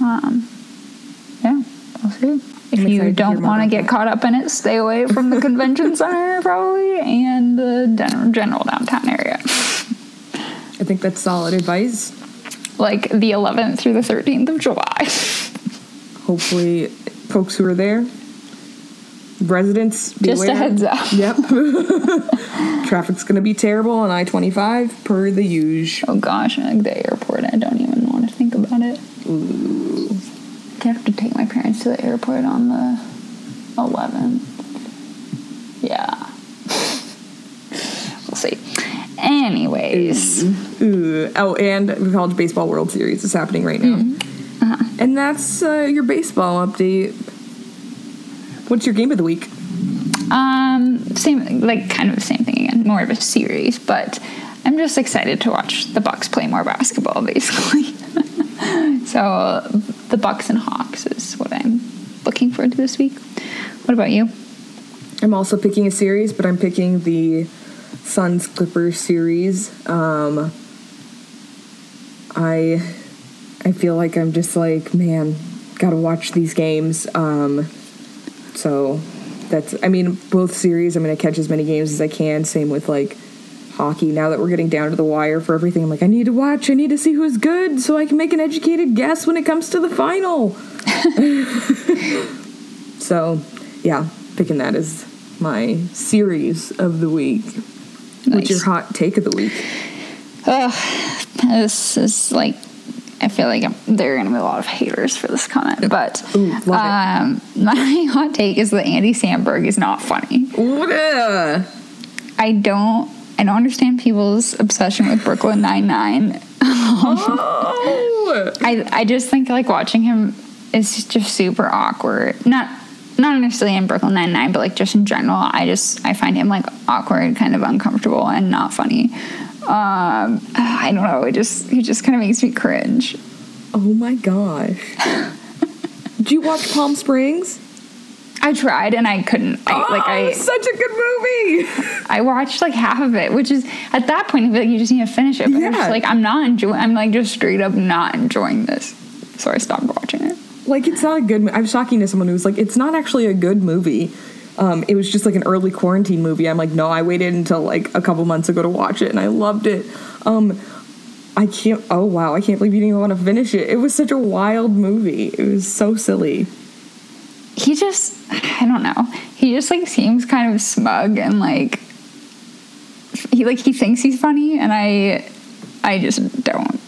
um 0.00 0.48
yeah 1.44 1.62
we'll 2.02 2.12
see. 2.12 2.40
If 2.72 2.80
I'm 2.80 2.88
you 2.88 2.96
excited 2.96 3.16
to 3.16 3.24
hear 3.24 3.34
don't 3.34 3.42
want 3.42 3.62
to 3.62 3.68
get 3.68 3.88
caught 3.88 4.08
up 4.08 4.24
in 4.24 4.34
it 4.34 4.48
stay 4.50 4.76
away 4.76 5.06
from 5.06 5.30
the 5.30 5.40
convention 5.40 5.94
center 6.00 6.42
probably 6.42 6.98
and 7.00 7.56
the 7.58 8.28
general 8.32 8.64
downtown 8.64 9.08
area. 9.08 9.38
I 10.78 10.84
think 10.84 11.00
that's 11.00 11.20
solid 11.20 11.54
advice. 11.54 12.12
like 12.78 13.08
the 13.08 13.30
11th 13.30 13.78
through 13.78 13.94
the 13.94 14.00
13th 14.00 14.48
of 14.48 14.60
july. 14.60 14.98
Hopefully 16.26 16.88
folks 17.28 17.56
who 17.56 17.64
are 17.66 17.74
there 17.74 18.04
residents 19.40 20.12
Just 20.14 20.44
a 20.46 20.54
heads 20.54 20.82
up. 20.82 20.98
Yep. 21.12 21.36
Traffic's 22.86 23.24
gonna 23.24 23.40
be 23.40 23.54
terrible 23.54 23.92
on 23.92 24.10
I 24.10 24.24
twenty 24.24 24.50
five 24.50 24.92
per 25.04 25.30
the 25.30 25.44
usual. 25.44 26.10
oh 26.12 26.16
gosh 26.20 26.56
like 26.58 26.82
the 26.82 26.96
airport 27.10 27.44
i 27.44 27.56
don't 27.56 27.80
even 27.80 28.06
want 28.10 28.28
to 28.28 28.34
think 28.34 28.54
about 28.54 28.80
it 28.82 28.98
i 30.84 30.88
have 30.88 31.04
to 31.04 31.12
take 31.12 31.34
my 31.34 31.44
parents 31.46 31.82
to 31.82 31.88
the 31.90 32.00
airport 32.04 32.44
on 32.44 32.68
the 32.68 33.00
11th 33.76 34.40
yeah 35.82 36.14
we'll 38.28 38.36
see 38.36 38.56
anyways 39.18 40.44
Ooh. 40.82 41.32
Oh, 41.36 41.54
and 41.56 41.88
the 41.88 42.12
College 42.12 42.36
Baseball 42.36 42.68
World 42.68 42.90
Series 42.90 43.24
is 43.24 43.32
happening 43.32 43.64
right 43.64 43.80
now. 43.80 43.96
Mm-hmm. 43.96 44.62
Uh-huh. 44.72 44.84
And 44.98 45.16
that's 45.16 45.62
uh, 45.62 45.82
your 45.82 46.02
baseball 46.02 46.66
update. 46.66 47.14
What's 48.68 48.86
your 48.86 48.94
game 48.94 49.12
of 49.12 49.18
the 49.18 49.24
week? 49.24 49.48
Um, 50.30 50.98
same, 51.16 51.60
like 51.60 51.88
kind 51.88 52.10
of 52.10 52.16
the 52.16 52.20
same 52.20 52.38
thing 52.38 52.66
again, 52.66 52.82
more 52.82 53.00
of 53.00 53.10
a 53.10 53.16
series, 53.16 53.78
but 53.78 54.18
I'm 54.64 54.76
just 54.76 54.98
excited 54.98 55.40
to 55.42 55.50
watch 55.50 55.92
the 55.92 56.00
Bucks 56.00 56.28
play 56.28 56.48
more 56.48 56.64
basketball, 56.64 57.22
basically. 57.26 57.84
so 59.06 59.60
the 60.08 60.16
Bucks 60.16 60.50
and 60.50 60.58
Hawks 60.58 61.06
is 61.06 61.34
what 61.34 61.52
I'm 61.52 61.80
looking 62.24 62.50
forward 62.50 62.72
to 62.72 62.76
this 62.76 62.98
week. 62.98 63.16
What 63.84 63.94
about 63.94 64.10
you? 64.10 64.28
I'm 65.22 65.32
also 65.32 65.56
picking 65.56 65.86
a 65.86 65.90
series, 65.92 66.32
but 66.32 66.44
I'm 66.44 66.58
picking 66.58 67.00
the 67.00 67.44
Suns 67.44 68.48
Clippers 68.48 68.98
series. 68.98 69.70
Um, 69.88 70.50
I 72.34 72.82
I 73.64 73.72
feel 73.72 73.96
like 73.96 74.16
I'm 74.16 74.32
just 74.32 74.56
like, 74.56 74.92
man, 74.92 75.36
gotta 75.78 75.96
watch 75.96 76.32
these 76.32 76.52
games. 76.54 77.06
Um, 77.14 77.68
so 78.56 78.96
that's 79.48 79.74
I 79.82 79.88
mean, 79.88 80.18
both 80.30 80.54
series 80.54 80.96
I'm 80.96 81.02
gonna 81.02 81.16
catch 81.16 81.38
as 81.38 81.48
many 81.48 81.64
games 81.64 81.92
as 81.92 82.00
I 82.00 82.08
can. 82.08 82.44
Same 82.44 82.68
with 82.70 82.88
like 82.88 83.16
hockey. 83.74 84.06
Now 84.06 84.30
that 84.30 84.38
we're 84.40 84.48
getting 84.48 84.68
down 84.68 84.90
to 84.90 84.96
the 84.96 85.04
wire 85.04 85.40
for 85.40 85.54
everything, 85.54 85.82
I'm 85.82 85.90
like, 85.90 86.02
I 86.02 86.06
need 86.06 86.24
to 86.24 86.32
watch, 86.32 86.70
I 86.70 86.74
need 86.74 86.90
to 86.90 86.98
see 86.98 87.12
who's 87.12 87.36
good 87.36 87.80
so 87.80 87.96
I 87.96 88.06
can 88.06 88.16
make 88.16 88.32
an 88.32 88.40
educated 88.40 88.94
guess 88.96 89.26
when 89.26 89.36
it 89.36 89.44
comes 89.44 89.70
to 89.70 89.80
the 89.80 89.90
final. 89.90 90.56
So, 92.98 93.40
yeah, 93.84 94.08
picking 94.36 94.58
that 94.58 94.74
as 94.74 95.04
my 95.40 95.76
series 95.92 96.72
of 96.80 96.98
the 96.98 97.08
week. 97.08 97.44
What's 97.44 98.26
Nice. 98.26 98.50
your 98.50 98.64
hot 98.64 98.94
take 98.96 99.16
of 99.16 99.22
the 99.22 99.30
week? 99.36 99.52
Oh, 100.44 101.30
This 101.48 101.96
is 101.96 102.32
like, 102.32 102.56
I 103.20 103.28
feel 103.28 103.46
like 103.48 103.64
I'm, 103.64 103.74
there 103.86 104.12
are 104.12 104.16
going 104.16 104.26
to 104.26 104.32
be 104.32 104.38
a 104.38 104.42
lot 104.42 104.58
of 104.58 104.66
haters 104.66 105.16
for 105.16 105.26
this 105.28 105.46
comment, 105.46 105.88
but 105.88 106.22
Ooh, 106.36 106.52
um, 106.72 107.40
my 107.56 108.06
hot 108.10 108.34
take 108.34 108.58
is 108.58 108.70
that 108.72 108.86
Andy 108.86 109.14
Samberg 109.14 109.66
is 109.66 109.78
not 109.78 110.02
funny. 110.02 110.46
Ugh. 110.56 111.64
I 112.38 112.52
don't, 112.52 113.10
I 113.38 113.44
don't 113.44 113.56
understand 113.56 114.00
people's 114.00 114.58
obsession 114.60 115.08
with 115.08 115.24
Brooklyn 115.24 115.60
Nine 115.60 115.86
Nine. 115.86 116.40
Oh, 116.98 118.52
I 118.60 118.88
I 118.90 119.04
just 119.04 119.30
think 119.30 119.48
like 119.48 119.68
watching 119.68 120.02
him 120.02 120.34
is 120.72 121.04
just 121.04 121.32
super 121.34 121.66
awkward. 121.66 122.44
Not 122.44 122.68
not 123.18 123.40
necessarily 123.40 123.76
in 123.76 123.86
Brooklyn 123.86 124.14
Nine 124.14 124.32
Nine, 124.32 124.52
but 124.52 124.58
like 124.58 124.74
just 124.76 124.94
in 124.94 125.06
general. 125.06 125.36
I 125.38 125.66
just 125.66 126.04
I 126.04 126.12
find 126.12 126.36
him 126.36 126.48
like 126.48 126.64
awkward, 126.88 127.36
kind 127.36 127.54
of 127.54 127.62
uncomfortable, 127.62 128.28
and 128.28 128.50
not 128.50 128.74
funny. 128.74 129.10
Um, 129.66 130.40
I 130.54 130.90
don't 130.94 131.04
know. 131.04 131.22
It 131.24 131.32
just 131.32 131.68
he 131.68 131.82
just 131.82 132.04
kind 132.04 132.14
of 132.14 132.20
makes 132.20 132.42
me 132.42 132.52
cringe. 132.52 133.16
oh 133.74 133.94
my 133.94 134.14
gosh. 134.14 134.96
Did 136.16 136.30
you 136.30 136.40
watch 136.40 136.72
Palm 136.72 136.94
Springs? 136.96 137.60
I 138.42 138.52
tried 138.52 138.94
and 138.94 139.08
I 139.08 139.22
couldn't. 139.22 139.60
I, 139.66 139.78
like 139.90 140.02
oh, 140.06 140.10
I 140.10 140.32
such 140.32 140.66
a 140.66 140.76
good 140.76 140.90
movie. 140.90 141.68
I 142.08 142.20
watched 142.22 142.62
like 142.62 142.74
half 142.74 143.00
of 143.00 143.14
it, 143.16 143.32
which 143.32 143.50
is 143.50 143.64
at 143.92 144.06
that 144.06 144.28
point 144.28 144.46
I 144.46 144.48
feel 144.50 144.60
like 144.60 144.68
you 144.68 144.78
just 144.78 144.92
need 144.92 145.06
to 145.06 145.12
finish 145.12 145.40
it. 145.40 145.52
But 145.52 145.62
I'm 145.62 145.72
just 145.72 145.90
like 145.90 146.04
I'm 146.04 146.22
not 146.22 146.46
enjoying. 146.46 146.74
I'm 146.74 146.94
like 146.94 147.10
just 147.10 147.32
straight 147.32 147.60
up 147.60 147.72
not 147.74 148.14
enjoying 148.14 148.66
this, 148.66 148.94
so 149.40 149.50
I 149.50 149.58
stopped 149.58 149.84
watching 149.84 150.22
it. 150.22 150.36
like, 150.66 150.86
it's 150.86 151.02
not 151.02 151.18
a 151.18 151.20
good. 151.22 151.48
I 151.50 151.60
was 151.60 151.72
talking 151.72 152.00
to 152.00 152.08
someone 152.08 152.28
who 152.28 152.34
was 152.34 152.44
like, 152.44 152.58
it's 152.58 152.76
not 152.76 152.94
actually 152.94 153.26
a 153.26 153.34
good 153.34 153.62
movie. 153.62 154.12
Um, 154.58 154.84
it 154.88 154.94
was 154.94 155.10
just 155.10 155.26
like 155.26 155.34
an 155.34 155.42
early 155.44 155.70
quarantine 155.70 156.22
movie. 156.22 156.48
I'm 156.48 156.56
like, 156.56 156.70
no, 156.70 156.88
I 156.88 157.02
waited 157.02 157.34
until 157.34 157.60
like 157.60 157.94
a 157.94 158.00
couple 158.00 158.24
months 158.24 158.48
ago 158.48 158.62
to 158.62 158.68
watch 158.68 159.02
it, 159.02 159.10
and 159.10 159.20
I 159.20 159.26
loved 159.26 159.66
it. 159.66 159.84
Um, 160.24 160.58
I 161.36 161.46
can't. 161.46 161.84
Oh 161.90 162.04
wow, 162.06 162.34
I 162.34 162.40
can't 162.40 162.58
believe 162.58 162.72
you 162.72 162.80
didn't 162.80 162.88
even 162.90 163.00
want 163.00 163.12
to 163.12 163.22
finish 163.22 163.52
it. 163.54 163.68
It 163.68 163.76
was 163.76 163.94
such 163.94 164.10
a 164.10 164.16
wild 164.18 164.72
movie. 164.72 165.28
It 165.28 165.44
was 165.46 165.70
so 165.70 165.94
silly. 165.94 166.46
he 167.56 167.74
just 167.74 168.16
I 168.30 168.64
don't 168.66 168.82
know. 168.82 169.02
He 169.36 169.54
just 169.54 169.70
like 169.70 169.86
seems 169.86 170.24
kind 170.24 170.54
of 170.54 170.60
smug 170.62 171.18
and 171.18 171.38
like 171.40 171.78
he 173.30 173.44
like 173.44 173.58
he 173.58 173.72
thinks 173.74 174.00
he's 174.00 174.18
funny 174.20 174.58
and 174.58 174.72
I 174.72 175.28
I 175.84 175.98
just 175.98 176.42
don't. 176.42 176.80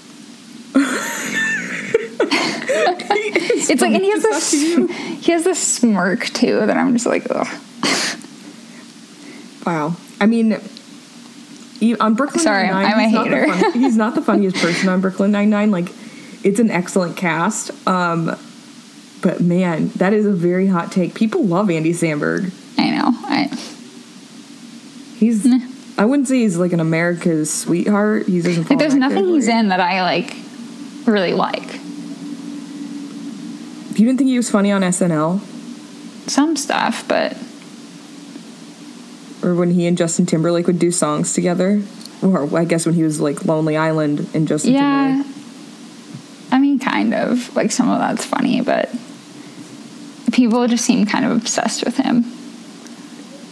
it's 3.70 3.80
like 3.80 3.92
and 3.92 4.02
he 4.02 4.10
has 4.10 4.22
this 4.22 4.52
he 4.52 5.32
has 5.32 5.44
this 5.44 5.58
smirk 5.60 6.26
too 6.26 6.66
that 6.66 6.76
I'm 6.76 6.92
just 6.92 7.06
like 7.06 7.26
ugh. 7.30 7.46
Wow. 9.68 9.96
I 10.18 10.24
mean, 10.24 10.54
on 12.00 12.14
Brooklyn 12.14 12.42
Sorry, 12.42 12.68
Nine-Nine, 12.68 12.86
I'm 12.86 12.98
a 12.98 13.04
he's 13.04 13.12
not 13.12 13.28
the 13.28 13.70
he's 13.78 13.96
not 13.98 14.14
the 14.14 14.22
funniest 14.22 14.56
person 14.56 14.88
on 14.88 15.02
Brooklyn 15.02 15.30
Nine 15.30 15.50
Nine. 15.50 15.70
Like, 15.70 15.90
it's 16.42 16.58
an 16.58 16.70
excellent 16.70 17.18
cast. 17.18 17.70
Um, 17.86 18.34
but 19.20 19.40
man, 19.42 19.88
that 19.96 20.14
is 20.14 20.24
a 20.24 20.32
very 20.32 20.68
hot 20.68 20.90
take. 20.90 21.14
People 21.14 21.44
love 21.44 21.68
Andy 21.68 21.92
Samberg. 21.92 22.50
I 22.78 22.90
know. 22.90 23.10
I 23.12 23.48
He's. 25.18 25.46
I 25.98 26.06
wouldn't 26.06 26.28
say 26.28 26.38
he's 26.38 26.56
like 26.56 26.72
an 26.72 26.80
America's 26.80 27.52
sweetheart. 27.52 28.26
He 28.26 28.40
doesn't. 28.40 28.70
like 28.70 28.78
there's 28.78 28.94
nothing 28.94 29.26
he's 29.26 29.48
in 29.48 29.68
that 29.68 29.80
I 29.80 30.00
like 30.00 30.34
really 31.06 31.34
like. 31.34 31.78
You 33.98 34.06
didn't 34.06 34.18
think 34.18 34.28
he 34.30 34.36
was 34.36 34.48
funny 34.50 34.70
on 34.70 34.82
SNL, 34.82 35.40
Some 36.30 36.54
stuff, 36.56 37.06
but 37.08 37.36
or 39.42 39.54
when 39.54 39.70
he 39.72 39.86
and 39.86 39.96
Justin 39.98 40.26
Timberlake 40.26 40.66
would 40.66 40.78
do 40.78 40.90
songs 40.90 41.32
together, 41.32 41.82
or 42.22 42.56
I 42.58 42.64
guess 42.64 42.86
when 42.86 42.94
he 42.94 43.02
was 43.02 43.20
like 43.20 43.44
Lonely 43.44 43.76
Island 43.76 44.28
and 44.34 44.46
Justin 44.48 44.74
yeah. 44.74 45.06
Timberlake. 45.22 45.34
I 46.50 46.58
mean, 46.58 46.78
kind 46.78 47.12
of. 47.14 47.54
Like 47.56 47.70
some 47.72 47.88
of 47.90 47.98
that's 47.98 48.24
funny, 48.24 48.60
but 48.60 48.88
people 50.32 50.66
just 50.68 50.84
seem 50.84 51.04
kind 51.06 51.24
of 51.24 51.32
obsessed 51.32 51.84
with 51.84 51.96
him. 51.96 52.24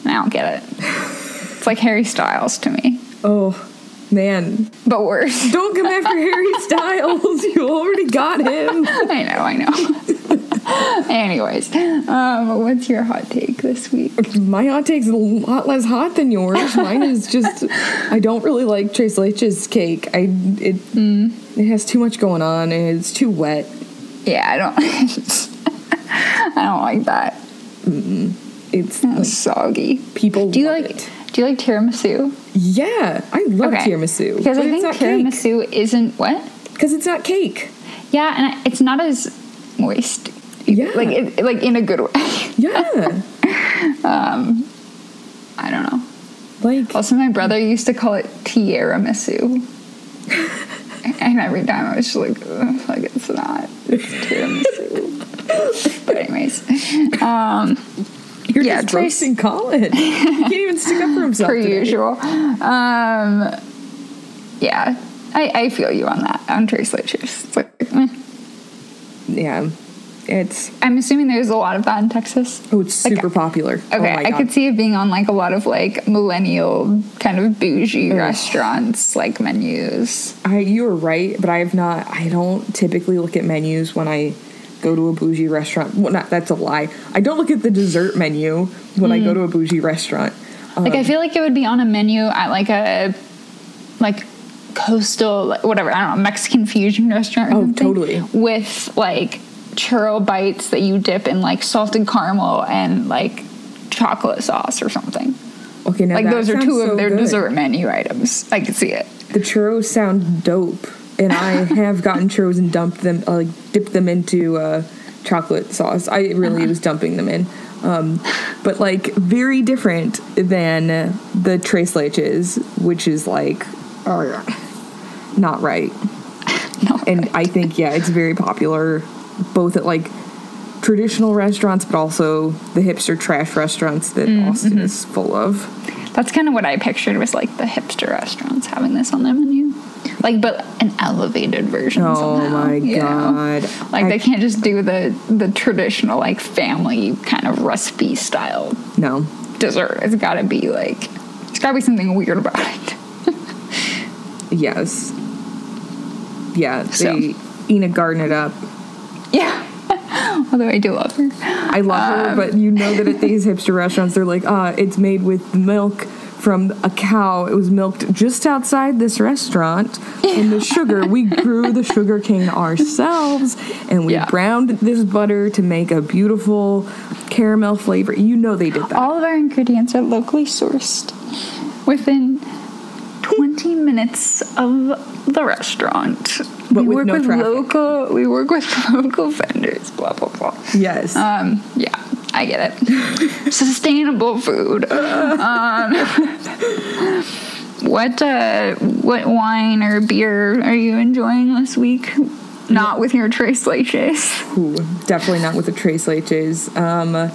And 0.05 0.13
I 0.13 0.15
don't 0.15 0.31
get 0.33 0.63
it. 0.63 0.71
It's 1.57 1.67
like 1.67 1.79
Harry 1.81 2.05
Styles 2.05 2.59
to 2.59 2.71
me, 2.71 3.01
Oh, 3.25 3.51
man. 4.13 4.71
but 4.87 5.03
worse. 5.03 5.51
Don't 5.51 5.75
come 5.75 5.87
after 5.87 6.17
Harry 6.17 6.53
Styles. 6.61 7.43
You 7.43 7.69
already 7.69 8.05
got 8.07 8.39
him. 8.41 8.87
I 8.87 9.23
know, 9.25 9.39
I 9.39 9.57
know. 9.57 10.06
Anyways, 11.09 11.75
um, 12.09 12.61
what's 12.61 12.89
your 12.89 13.03
hot 13.05 13.31
take 13.31 13.59
this 13.63 13.93
week? 13.93 14.13
My 14.37 14.67
hot 14.67 14.85
take's 14.87 15.07
a 15.07 15.13
lot 15.15 15.69
less 15.69 15.85
hot 15.85 16.17
than 16.17 16.33
yours. 16.33 16.75
Mine 16.77 17.03
is 17.05 17.31
just 17.31 17.65
I 18.11 18.19
don't 18.19 18.43
really 18.43 18.65
like 18.65 18.93
Tres 18.93 19.17
Leches 19.17 19.71
cake. 19.71 20.09
I 20.15 20.29
it 20.61 20.77
it 21.57 21.69
has 21.69 21.85
too 21.85 21.99
much 22.01 22.19
going 22.19 22.43
on 22.43 22.73
and 22.73 22.99
it's 22.99 23.13
too 23.13 23.31
wet. 23.31 23.67
Yeah, 24.25 24.45
I 24.45 24.57
don't. 24.57 24.77
I 26.57 26.65
don't 26.65 26.83
like 26.83 27.05
that. 27.05 27.35
It's 28.73 29.05
It's 29.05 29.05
like, 29.05 29.25
soggy. 29.25 29.99
people 30.17 30.51
Do 30.51 30.59
you 30.59 30.67
love 30.67 30.83
like? 30.83 30.91
it. 30.91 31.11
Do 31.33 31.43
you 31.43 31.49
like 31.49 31.59
tiramisu? 31.59 32.33
Yeah, 32.55 33.25
I 33.33 33.45
love 33.49 33.73
tiramisu. 33.75 34.39
Because 34.39 34.59
I 34.59 34.63
think 34.63 34.83
not 34.83 34.97
cake. 34.97 35.27
tiramisu 35.27 35.73
isn't 35.73 36.19
what. 36.19 36.43
Because 36.73 36.93
it's 36.93 37.07
not 37.07 37.23
cake. 37.23 37.71
Yeah, 38.11 38.35
and 38.37 38.67
it's 38.67 38.81
not 38.81 39.01
as 39.01 39.33
moist. 39.79 40.31
Yeah. 40.67 40.91
Like 40.95 41.09
it, 41.09 41.43
like 41.45 41.63
in 41.63 41.77
a 41.77 41.83
good 41.83 42.01
way. 42.01 42.11
Yeah. 42.57 43.23
I 45.59 45.71
don't 45.71 45.83
know. 45.91 46.03
like 46.63 46.95
Also, 46.95 47.15
my 47.17 47.31
brother 47.31 47.59
used 47.59 47.87
to 47.87 47.95
call 47.95 48.15
it 48.15 48.27
tiramisu. 48.45 49.65
and 51.21 51.41
every 51.41 51.65
time 51.65 51.87
I 51.87 51.97
was 51.97 52.13
just 52.13 52.17
like, 52.17 52.39
Ugh, 52.47 52.89
like 52.89 53.05
it's 53.05 53.29
not. 53.29 53.69
It's 53.89 54.05
tiramisu. 54.27 56.07
but 56.07 56.17
anyways, 56.17 57.23
um, 57.23 57.77
you're 58.49 58.65
yeah, 58.65 58.83
just 58.83 58.95
roasting 58.95 59.37
Colin. 59.37 59.93
he 59.93 60.13
can't 60.13 60.53
even 60.53 60.79
stick 60.79 61.01
up 61.03 61.15
for 61.15 61.23
himself. 61.23 61.49
per 61.51 61.63
today. 61.63 61.79
usual. 61.79 62.19
Um, 62.21 63.55
yeah, 64.61 64.97
I, 65.35 65.51
I 65.55 65.69
feel 65.71 65.91
you 65.93 66.07
on 66.07 66.21
that. 66.21 66.41
On 66.49 66.67
Trace. 66.67 66.93
It's 66.95 67.57
like, 67.57 67.71
eh. 67.81 68.09
Yeah. 69.29 69.71
It's 70.29 70.71
I'm 70.83 70.99
assuming 70.99 71.29
there's 71.29 71.51
a 71.51 71.57
lot 71.57 71.77
of 71.77 71.85
that 71.85 72.03
in 72.03 72.09
Texas. 72.09 72.61
oh 72.73 72.81
it's 72.81 73.05
Like, 73.05 73.15
super 73.15 73.31
popular. 73.31 73.81
oh 73.93 73.97
Okay, 73.99 74.15
my 74.15 74.25
I 74.25 74.33
could 74.33 74.51
see 74.51 74.67
it 74.67 74.77
being 74.77 74.95
on 74.97 75.09
like 75.11 75.29
a 75.29 75.33
lot 75.33 75.53
of 75.53 75.67
like 75.67 76.07
millennial 76.09 77.03
kind 77.21 77.39
of 77.39 77.59
bougie 77.61 78.11
Ugh. 78.11 78.19
restaurants, 78.19 79.15
like 79.15 79.39
menus. 79.41 80.35
I 80.45 80.59
you 80.59 80.83
were 80.85 80.97
right, 80.97 81.37
but 81.41 81.49
I 81.51 81.59
have 81.59 81.75
not. 81.75 82.07
I 82.11 82.29
don't 82.29 82.75
typically 82.75 83.19
look 83.19 83.37
at 83.37 83.45
menus 83.45 83.95
when 83.95 84.09
I 84.09 84.35
go 84.83 84.95
to 84.97 85.09
a 85.09 85.13
bougie 85.13 85.49
restaurant. 85.49 85.95
Well, 85.95 86.13
not 86.13 86.29
that's 86.29 86.51
a 86.51 86.55
lie. 86.55 86.89
I 87.15 87.21
don't 87.21 87.39
look 87.39 87.51
at 87.51 87.63
the 87.63 87.71
dessert 87.71 88.17
menu 88.17 88.67
when 88.97 89.13
I 89.13 89.21
go 89.21 89.31
Mm. 89.31 89.35
to 89.35 89.41
a 89.43 89.49
bougie 89.49 89.81
restaurant. 89.81 90.33
Like 90.77 90.95
I 90.95 91.05
feel 91.05 91.21
like 91.21 91.35
it 91.37 91.41
would 91.41 91.55
be 91.55 91.65
on 91.65 91.81
a 91.81 91.85
menu 91.87 92.23
at 92.27 92.49
like 92.51 92.69
a 92.69 93.15
like 94.01 94.25
coastal 94.75 95.47
like, 95.47 95.65
whatever 95.65 95.91
I 95.91 96.01
don't 96.09 96.19
know 96.19 96.23
Mexican 96.23 96.67
fusion 96.67 97.09
restaurant. 97.09 97.53
Or 97.55 97.63
Oh, 97.63 97.73
totally. 97.73 98.21
With 98.35 98.95
like 98.97 99.41
churro 99.77 100.25
bites 100.25 100.71
that 100.71 100.81
you 100.83 100.99
dip 100.99 101.27
in 101.29 101.41
like 101.41 101.63
salted 101.63 102.07
caramel 102.09 102.65
and 102.65 103.09
like 103.09 103.43
chocolate 103.91 104.43
sauce 104.43 104.83
or 104.83 104.89
something. 104.89 105.35
Okay, 105.87 106.05
now 106.07 106.17
Like 106.17 106.29
those 106.31 106.51
are 106.51 106.61
two 106.61 106.81
so 106.85 106.91
of 106.91 106.97
their 106.97 107.11
good. 107.11 107.19
dessert 107.19 107.51
menu 107.53 107.89
items. 107.89 108.51
I 108.51 108.61
can 108.61 108.75
see 108.75 108.93
it. 108.93 109.07
The 109.33 109.39
churros 109.39 109.85
sound 109.85 110.43
dope, 110.43 110.87
and 111.19 111.33
I 111.33 111.51
have 111.75 112.03
gotten 112.03 112.29
churros 112.29 112.59
and 112.59 112.73
dumped 112.73 112.99
them, 113.03 113.23
uh, 113.29 113.33
like 113.45 113.73
dipped 113.73 113.93
them 113.93 114.09
into 114.09 114.57
uh, 114.57 114.83
chocolate 115.25 115.73
sauce. 115.73 116.09
I 116.09 116.21
really 116.33 116.57
Uh-huh. 116.57 116.67
was 116.69 116.81
dumping 116.81 117.17
them 117.17 117.29
in, 117.29 117.47
um, 117.85 118.21
but 118.65 118.81
like 118.81 119.13
very 119.15 119.63
different 119.63 120.21
than 120.35 120.89
the 121.41 121.59
Tres 121.63 121.95
Leches, 121.95 122.59
which 122.83 123.07
is 123.07 123.27
like, 123.29 123.65
oh, 124.07 124.45
not 125.37 125.61
right. 125.63 125.93
No. 126.83 127.01
and 127.07 127.31
I 127.33 127.45
think 127.45 127.79
yeah, 127.79 127.93
it's 127.95 128.11
very 128.11 128.35
popular, 128.35 129.01
both 129.55 129.77
at 129.77 129.85
like 129.85 130.11
traditional 130.83 131.35
restaurants, 131.35 131.85
but 131.85 131.95
also 131.97 132.51
the 132.51 132.81
hipster 132.81 133.19
trash 133.19 133.57
restaurants 133.57 134.13
that 134.13 134.29
Mm, 134.29 134.49
Austin 134.49 134.73
mm-hmm. 134.73 134.81
is 134.81 135.05
full 135.05 135.35
of. 135.35 135.67
That's 136.15 136.33
kind 136.33 136.49
of 136.49 136.55
what 136.55 136.65
I 136.65 136.77
pictured 136.79 137.17
was 137.19 137.35
like 137.35 137.55
the 137.59 137.65
hipster 137.65 138.09
restaurants 138.09 138.67
having 138.69 138.95
this 138.95 139.13
on 139.13 139.23
their 139.23 139.35
menu. 139.35 139.73
Like, 140.23 140.41
but 140.41 140.65
an 140.81 140.93
elevated 140.99 141.67
version. 141.67 142.03
Of 142.03 142.17
something. 142.17 142.47
Oh 142.47 142.51
somehow, 142.51 142.65
my 142.67 142.75
you 142.77 142.97
know? 142.97 143.03
God. 143.03 143.63
Like 143.93 144.05
I- 144.05 144.09
they 144.11 144.19
can't 144.19 144.41
just 144.41 144.63
do 144.63 144.81
the 144.83 145.15
the 145.29 145.49
traditional 145.51 146.19
like 146.19 146.41
family 146.41 147.17
kind 147.17 147.47
of 147.47 147.61
recipe 147.63 148.15
style 148.15 148.73
No, 148.97 149.27
dessert. 149.59 149.99
It's 150.03 150.15
got 150.15 150.35
to 150.35 150.45
be 150.45 150.71
like 150.71 151.11
it's 151.51 151.59
got 151.59 151.69
to 151.69 151.75
be 151.75 151.81
something 151.81 152.15
weird 152.15 152.39
about 152.39 152.55
it. 152.59 152.95
yes, 154.51 155.13
yeah, 156.55 156.85
So- 156.91 157.19
they 157.19 157.35
Ina 157.69 157.89
Garten 157.89 158.23
it 158.23 158.33
up. 158.33 158.53
Yeah. 159.41 159.63
Although 160.53 160.69
I 160.69 160.79
do 160.79 160.93
love 160.93 161.13
her. 161.17 161.29
I 161.43 161.81
love 161.81 162.11
Um, 162.13 162.29
her, 162.31 162.37
but 162.37 162.55
you 162.55 162.71
know 162.71 162.95
that 162.95 163.07
at 163.09 163.21
these 163.21 163.45
hipster 163.51 163.75
restaurants, 163.75 164.15
they're 164.15 164.25
like, 164.25 164.45
ah, 164.47 164.75
it's 164.77 164.97
made 164.99 165.23
with 165.23 165.55
milk 165.55 166.05
from 166.05 166.73
a 166.83 166.91
cow. 166.91 167.47
It 167.47 167.55
was 167.55 167.71
milked 167.71 168.13
just 168.13 168.47
outside 168.47 168.99
this 168.99 169.19
restaurant. 169.21 169.99
And 170.25 170.53
the 170.53 170.61
sugar, 170.61 171.07
we 171.07 171.23
grew 171.45 171.73
the 171.73 171.83
sugar 171.83 172.19
cane 172.21 172.49
ourselves, 172.49 173.57
and 173.91 174.07
we 174.07 174.13
Yeah. 174.15 174.27
browned 174.31 174.71
this 174.71 175.03
butter 175.05 175.51
to 175.51 175.63
make 175.63 175.91
a 175.91 176.01
beautiful 176.01 176.87
caramel 177.31 177.77
flavor. 177.77 178.13
You 178.15 178.37
know 178.37 178.55
they 178.57 178.71
did 178.71 178.83
that. 178.85 178.93
All 178.93 179.17
of 179.19 179.25
our 179.25 179.35
ingredients 179.37 179.95
are 179.95 180.03
locally 180.03 180.45
sourced 180.47 181.13
within 181.87 182.41
20 183.23 183.75
minutes 183.75 184.43
of 184.57 184.73
the 185.27 185.45
restaurant. 185.45 186.41
But 186.71 186.85
we 186.85 186.89
with 186.89 186.97
work 186.97 187.07
no 187.07 187.13
with 187.15 187.25
traffic. 187.25 187.45
local 187.47 188.15
we 188.15 188.27
work 188.27 188.51
with 188.51 188.89
local 188.93 189.31
vendors, 189.31 189.91
blah 189.93 190.13
blah 190.13 190.29
blah. 190.29 190.57
Yes. 190.75 191.17
Um, 191.17 191.63
yeah, 191.77 191.95
I 192.35 192.47
get 192.47 192.73
it. 192.83 193.53
Sustainable 193.53 194.41
food. 194.41 194.91
Um, 194.91 195.95
what 197.83 198.21
uh, 198.23 198.75
what 198.77 199.27
wine 199.27 199.83
or 199.83 200.01
beer 200.01 200.61
are 200.63 200.75
you 200.75 200.97
enjoying 200.97 201.55
this 201.55 201.77
week? 201.77 202.13
Not 202.69 202.99
with 202.99 203.15
your 203.15 203.29
Tres 203.29 203.65
Leches. 203.65 204.59
Ooh, 204.59 204.75
definitely 205.07 205.41
not 205.41 205.55
with 205.55 205.67
the 205.67 205.73
Tres 205.73 206.07
Leches. 206.07 206.75
Um, 206.77 207.31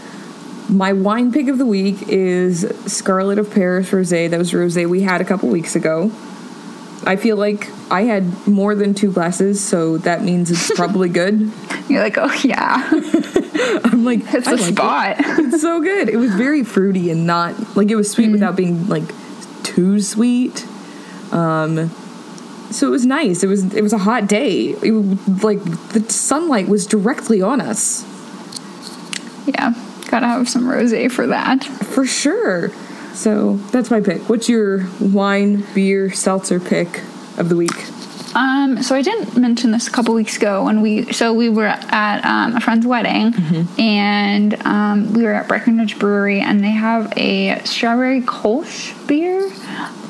my 0.70 0.94
wine 0.94 1.32
pick 1.32 1.48
of 1.48 1.58
the 1.58 1.66
week 1.66 2.08
is 2.08 2.62
Scarlet 2.86 3.40
of 3.40 3.52
Paris 3.52 3.90
Rosé. 3.92 4.30
That 4.30 4.38
was 4.38 4.52
rosé 4.52 4.88
we 4.88 5.02
had 5.02 5.22
a 5.22 5.26
couple 5.26 5.50
weeks 5.50 5.76
ago. 5.76 6.12
I 7.06 7.16
feel 7.16 7.36
like 7.36 7.70
I 7.92 8.04
had 8.04 8.48
more 8.48 8.76
than 8.76 8.94
two 8.94 9.12
glasses, 9.12 9.64
so 9.64 9.98
that 10.00 10.24
means 10.24 10.52
it's 10.52 10.72
probably 10.76 11.10
good. 11.10 11.52
You're 11.90 12.04
like, 12.04 12.18
oh 12.18 12.34
yeah, 12.44 12.90
I'm 13.86 14.06
like, 14.06 14.22
it's 14.34 14.48
I 14.48 14.52
a 14.52 14.56
like 14.56 14.72
it. 14.72 14.76
spot. 14.76 15.16
It's 15.52 15.62
so 15.62 15.82
good. 15.82 16.10
It 16.10 16.18
was 16.18 16.34
very 16.36 16.64
fruity 16.64 17.10
and 17.12 17.26
not 17.28 17.76
like 17.76 17.90
it 17.92 17.96
was 17.96 18.10
sweet 18.10 18.32
without 18.32 18.56
being 18.56 18.88
like 18.88 19.04
too 19.64 20.00
sweet. 20.00 20.66
Um, 21.34 21.90
so 22.72 22.88
it 22.88 22.92
was 22.92 23.06
nice. 23.06 23.44
It 23.44 23.48
was 23.48 23.74
it 23.74 23.82
was 23.82 23.94
a 23.94 23.98
hot 23.98 24.28
day. 24.28 24.70
It, 24.82 24.92
like 25.44 25.62
the 25.90 26.06
sunlight 26.10 26.68
was 26.68 26.86
directly 26.88 27.42
on 27.42 27.60
us. 27.62 28.04
Yeah, 29.48 29.74
gotta 30.10 30.28
have 30.28 30.48
some 30.48 30.64
rosé 30.66 31.12
for 31.12 31.28
that. 31.28 31.64
For 31.64 32.06
sure. 32.06 32.70
So 33.14 33.56
that's 33.72 33.92
my 33.92 34.02
pick. 34.02 34.30
What's 34.30 34.50
your 34.50 34.88
wine, 35.00 35.66
beer, 35.74 36.12
seltzer 36.12 36.60
pick 36.60 37.02
of 37.38 37.50
the 37.50 37.56
week? 37.56 37.72
Um, 38.34 38.82
so 38.82 38.96
I 38.96 39.02
didn't 39.02 39.36
mention 39.38 39.72
this 39.72 39.88
a 39.88 39.92
couple 39.92 40.14
weeks 40.14 40.38
ago 40.38 40.64
when 40.64 40.82
we 40.82 41.12
so 41.12 41.34
we 41.34 41.50
were 41.50 41.68
at 41.68 42.24
um, 42.24 42.56
a 42.56 42.62
friend's 42.62 42.88
wedding 42.88 43.34
and 43.78 44.54
um, 44.66 45.14
we 45.14 45.24
were 45.24 45.34
at 45.34 45.48
Breckenridge 45.48 46.00
Brewery 46.00 46.40
and 46.40 46.64
they 46.64 46.72
have 46.72 47.12
a 47.18 47.62
strawberry 47.66 48.22
Kolsch 48.22 48.96
beer. 49.08 49.52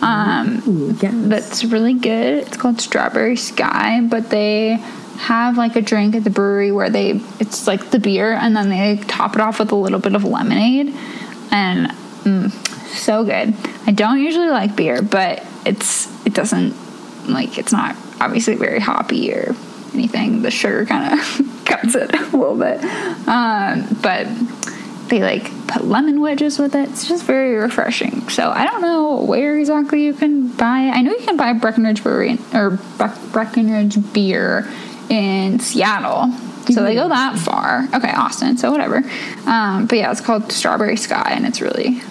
Um, 0.04 0.62
Ooh, 0.68 0.98
yes. 1.02 1.14
that's 1.28 1.64
really 1.64 1.94
good. 1.94 2.46
It's 2.46 2.58
called 2.58 2.80
Strawberry 2.82 3.36
Sky, 3.36 4.02
but 4.02 4.30
they 4.30 4.76
have 5.18 5.58
like 5.58 5.76
a 5.76 5.82
drink 5.82 6.16
at 6.16 6.24
the 6.24 6.30
brewery 6.30 6.72
where 6.72 6.90
they 6.90 7.12
it's 7.40 7.68
like 7.68 7.92
the 7.92 8.00
beer 8.00 8.34
and 8.34 8.56
then 8.56 8.70
they 8.70 8.98
top 9.08 9.36
it 9.36 9.42
off 9.42 9.60
with 9.60 9.72
a 9.72 9.76
little 9.76 10.00
bit 10.00 10.16
of 10.16 10.24
lemonade 10.24 10.88
and 11.52 11.92
mm, 12.24 12.71
so 12.94 13.24
good. 13.24 13.54
I 13.88 13.92
don't 13.92 14.20
usually 14.20 14.50
like 14.50 14.76
beer, 14.76 15.02
but 15.02 15.44
it's 15.66 16.08
it 16.26 16.34
doesn't 16.34 16.76
like 17.28 17.58
it's 17.58 17.72
not 17.72 17.96
obviously 18.20 18.56
very 18.56 18.80
hoppy 18.80 19.34
or 19.34 19.56
anything. 19.94 20.42
The 20.42 20.52
sugar 20.52 20.86
kind 20.86 21.20
of 21.20 21.42
cuts 21.66 21.96
it 21.96 22.14
a 22.14 22.38
little 22.38 22.58
bit, 22.58 22.84
um, 23.28 23.88
but 24.02 24.28
they 25.10 25.22
like 25.22 25.68
put 25.68 25.84
lemon 25.86 26.22
wedges 26.22 26.58
with 26.58 26.74
it. 26.76 26.90
It's 26.90 27.08
just 27.08 27.26
very 27.26 27.56
refreshing. 27.56 28.30
So 28.30 28.50
I 28.50 28.66
don't 28.66 28.82
know 28.82 29.22
where 29.24 29.58
exactly 29.58 30.04
you 30.04 30.14
can 30.14 30.48
buy. 30.50 30.92
I 30.94 31.02
know 31.02 31.12
you 31.12 31.26
can 31.26 31.38
buy 31.38 31.54
Breckenridge 31.54 32.02
Brewery 32.02 32.38
or 32.54 32.80
Breckenridge 33.32 34.14
beer 34.14 34.68
in 35.10 35.60
Seattle. 35.60 36.32
So 36.70 36.84
they 36.84 36.96
go 36.96 37.10
that 37.10 37.38
far. 37.38 37.88
Okay, 37.94 38.12
Austin. 38.12 38.58
So 38.58 38.72
whatever. 38.72 39.04
Um, 39.46 39.88
but 39.88 39.98
yeah, 39.98 40.12
it's 40.12 40.22
called 40.22 40.52
Strawberry 40.52 40.96
Sky, 40.96 41.34
and 41.36 41.46
it's 41.46 41.60
really, 41.60 42.02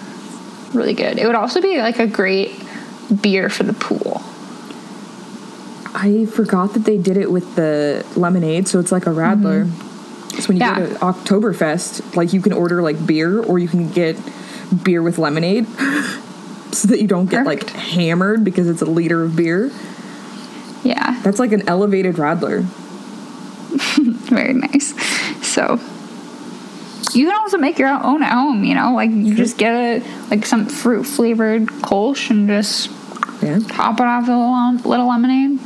really 0.73 0.93
good. 0.93 1.17
It 1.19 1.25
would 1.25 1.35
also 1.35 1.61
be 1.61 1.77
like 1.79 1.99
a 1.99 2.07
great 2.07 2.51
beer 3.21 3.49
for 3.49 3.63
the 3.63 3.73
pool. 3.73 4.21
I 5.93 6.25
forgot 6.25 6.73
that 6.73 6.85
they 6.85 6.97
did 6.97 7.17
it 7.17 7.29
with 7.31 7.55
the 7.55 8.05
lemonade, 8.15 8.67
so 8.67 8.79
it's 8.79 8.91
like 8.91 9.05
a 9.07 9.09
Radler. 9.11 9.65
Mm-hmm. 9.65 10.39
So 10.39 10.47
when 10.47 10.57
you 10.57 10.63
Yeah. 10.63 10.79
go 10.79 10.87
to 10.87 10.95
Oktoberfest, 10.95 12.15
like 12.15 12.31
you 12.33 12.41
can 12.41 12.53
order 12.53 12.81
like 12.81 13.05
beer 13.05 13.39
or 13.43 13.59
you 13.59 13.67
can 13.67 13.89
get 13.91 14.17
beer 14.83 15.03
with 15.03 15.17
lemonade 15.17 15.67
so 16.71 16.87
that 16.87 17.01
you 17.01 17.07
don't 17.07 17.29
get 17.29 17.45
like 17.45 17.69
hammered 17.71 18.43
because 18.45 18.69
it's 18.69 18.81
a 18.81 18.85
liter 18.85 19.21
of 19.23 19.35
beer. 19.35 19.69
Yeah, 20.83 21.19
That's 21.21 21.37
like 21.37 21.51
an 21.51 21.67
elevated 21.67 22.15
Radler. 22.15 22.61
very 24.29 24.53
nice. 24.53 24.95
So 25.45 25.77
you 27.15 27.27
can 27.27 27.35
also 27.37 27.57
make 27.57 27.77
your 27.79 27.89
own 27.89 28.23
at 28.23 28.31
home. 28.33 28.63
You 28.63 28.75
know, 28.75 28.93
like 28.93 29.11
you 29.11 29.35
just 29.35 29.57
get 29.57 29.73
a 29.73 30.03
like 30.29 30.45
some 30.45 30.65
fruit 30.67 31.03
flavored 31.03 31.67
Kolsch 31.67 32.29
and 32.29 32.47
just 32.47 32.89
Yeah. 33.41 33.59
top 33.69 33.99
it 33.99 34.05
off 34.05 34.23
with 34.23 34.29
a 34.29 34.37
little, 34.37 34.89
little 34.89 35.07
lemonade. 35.07 35.59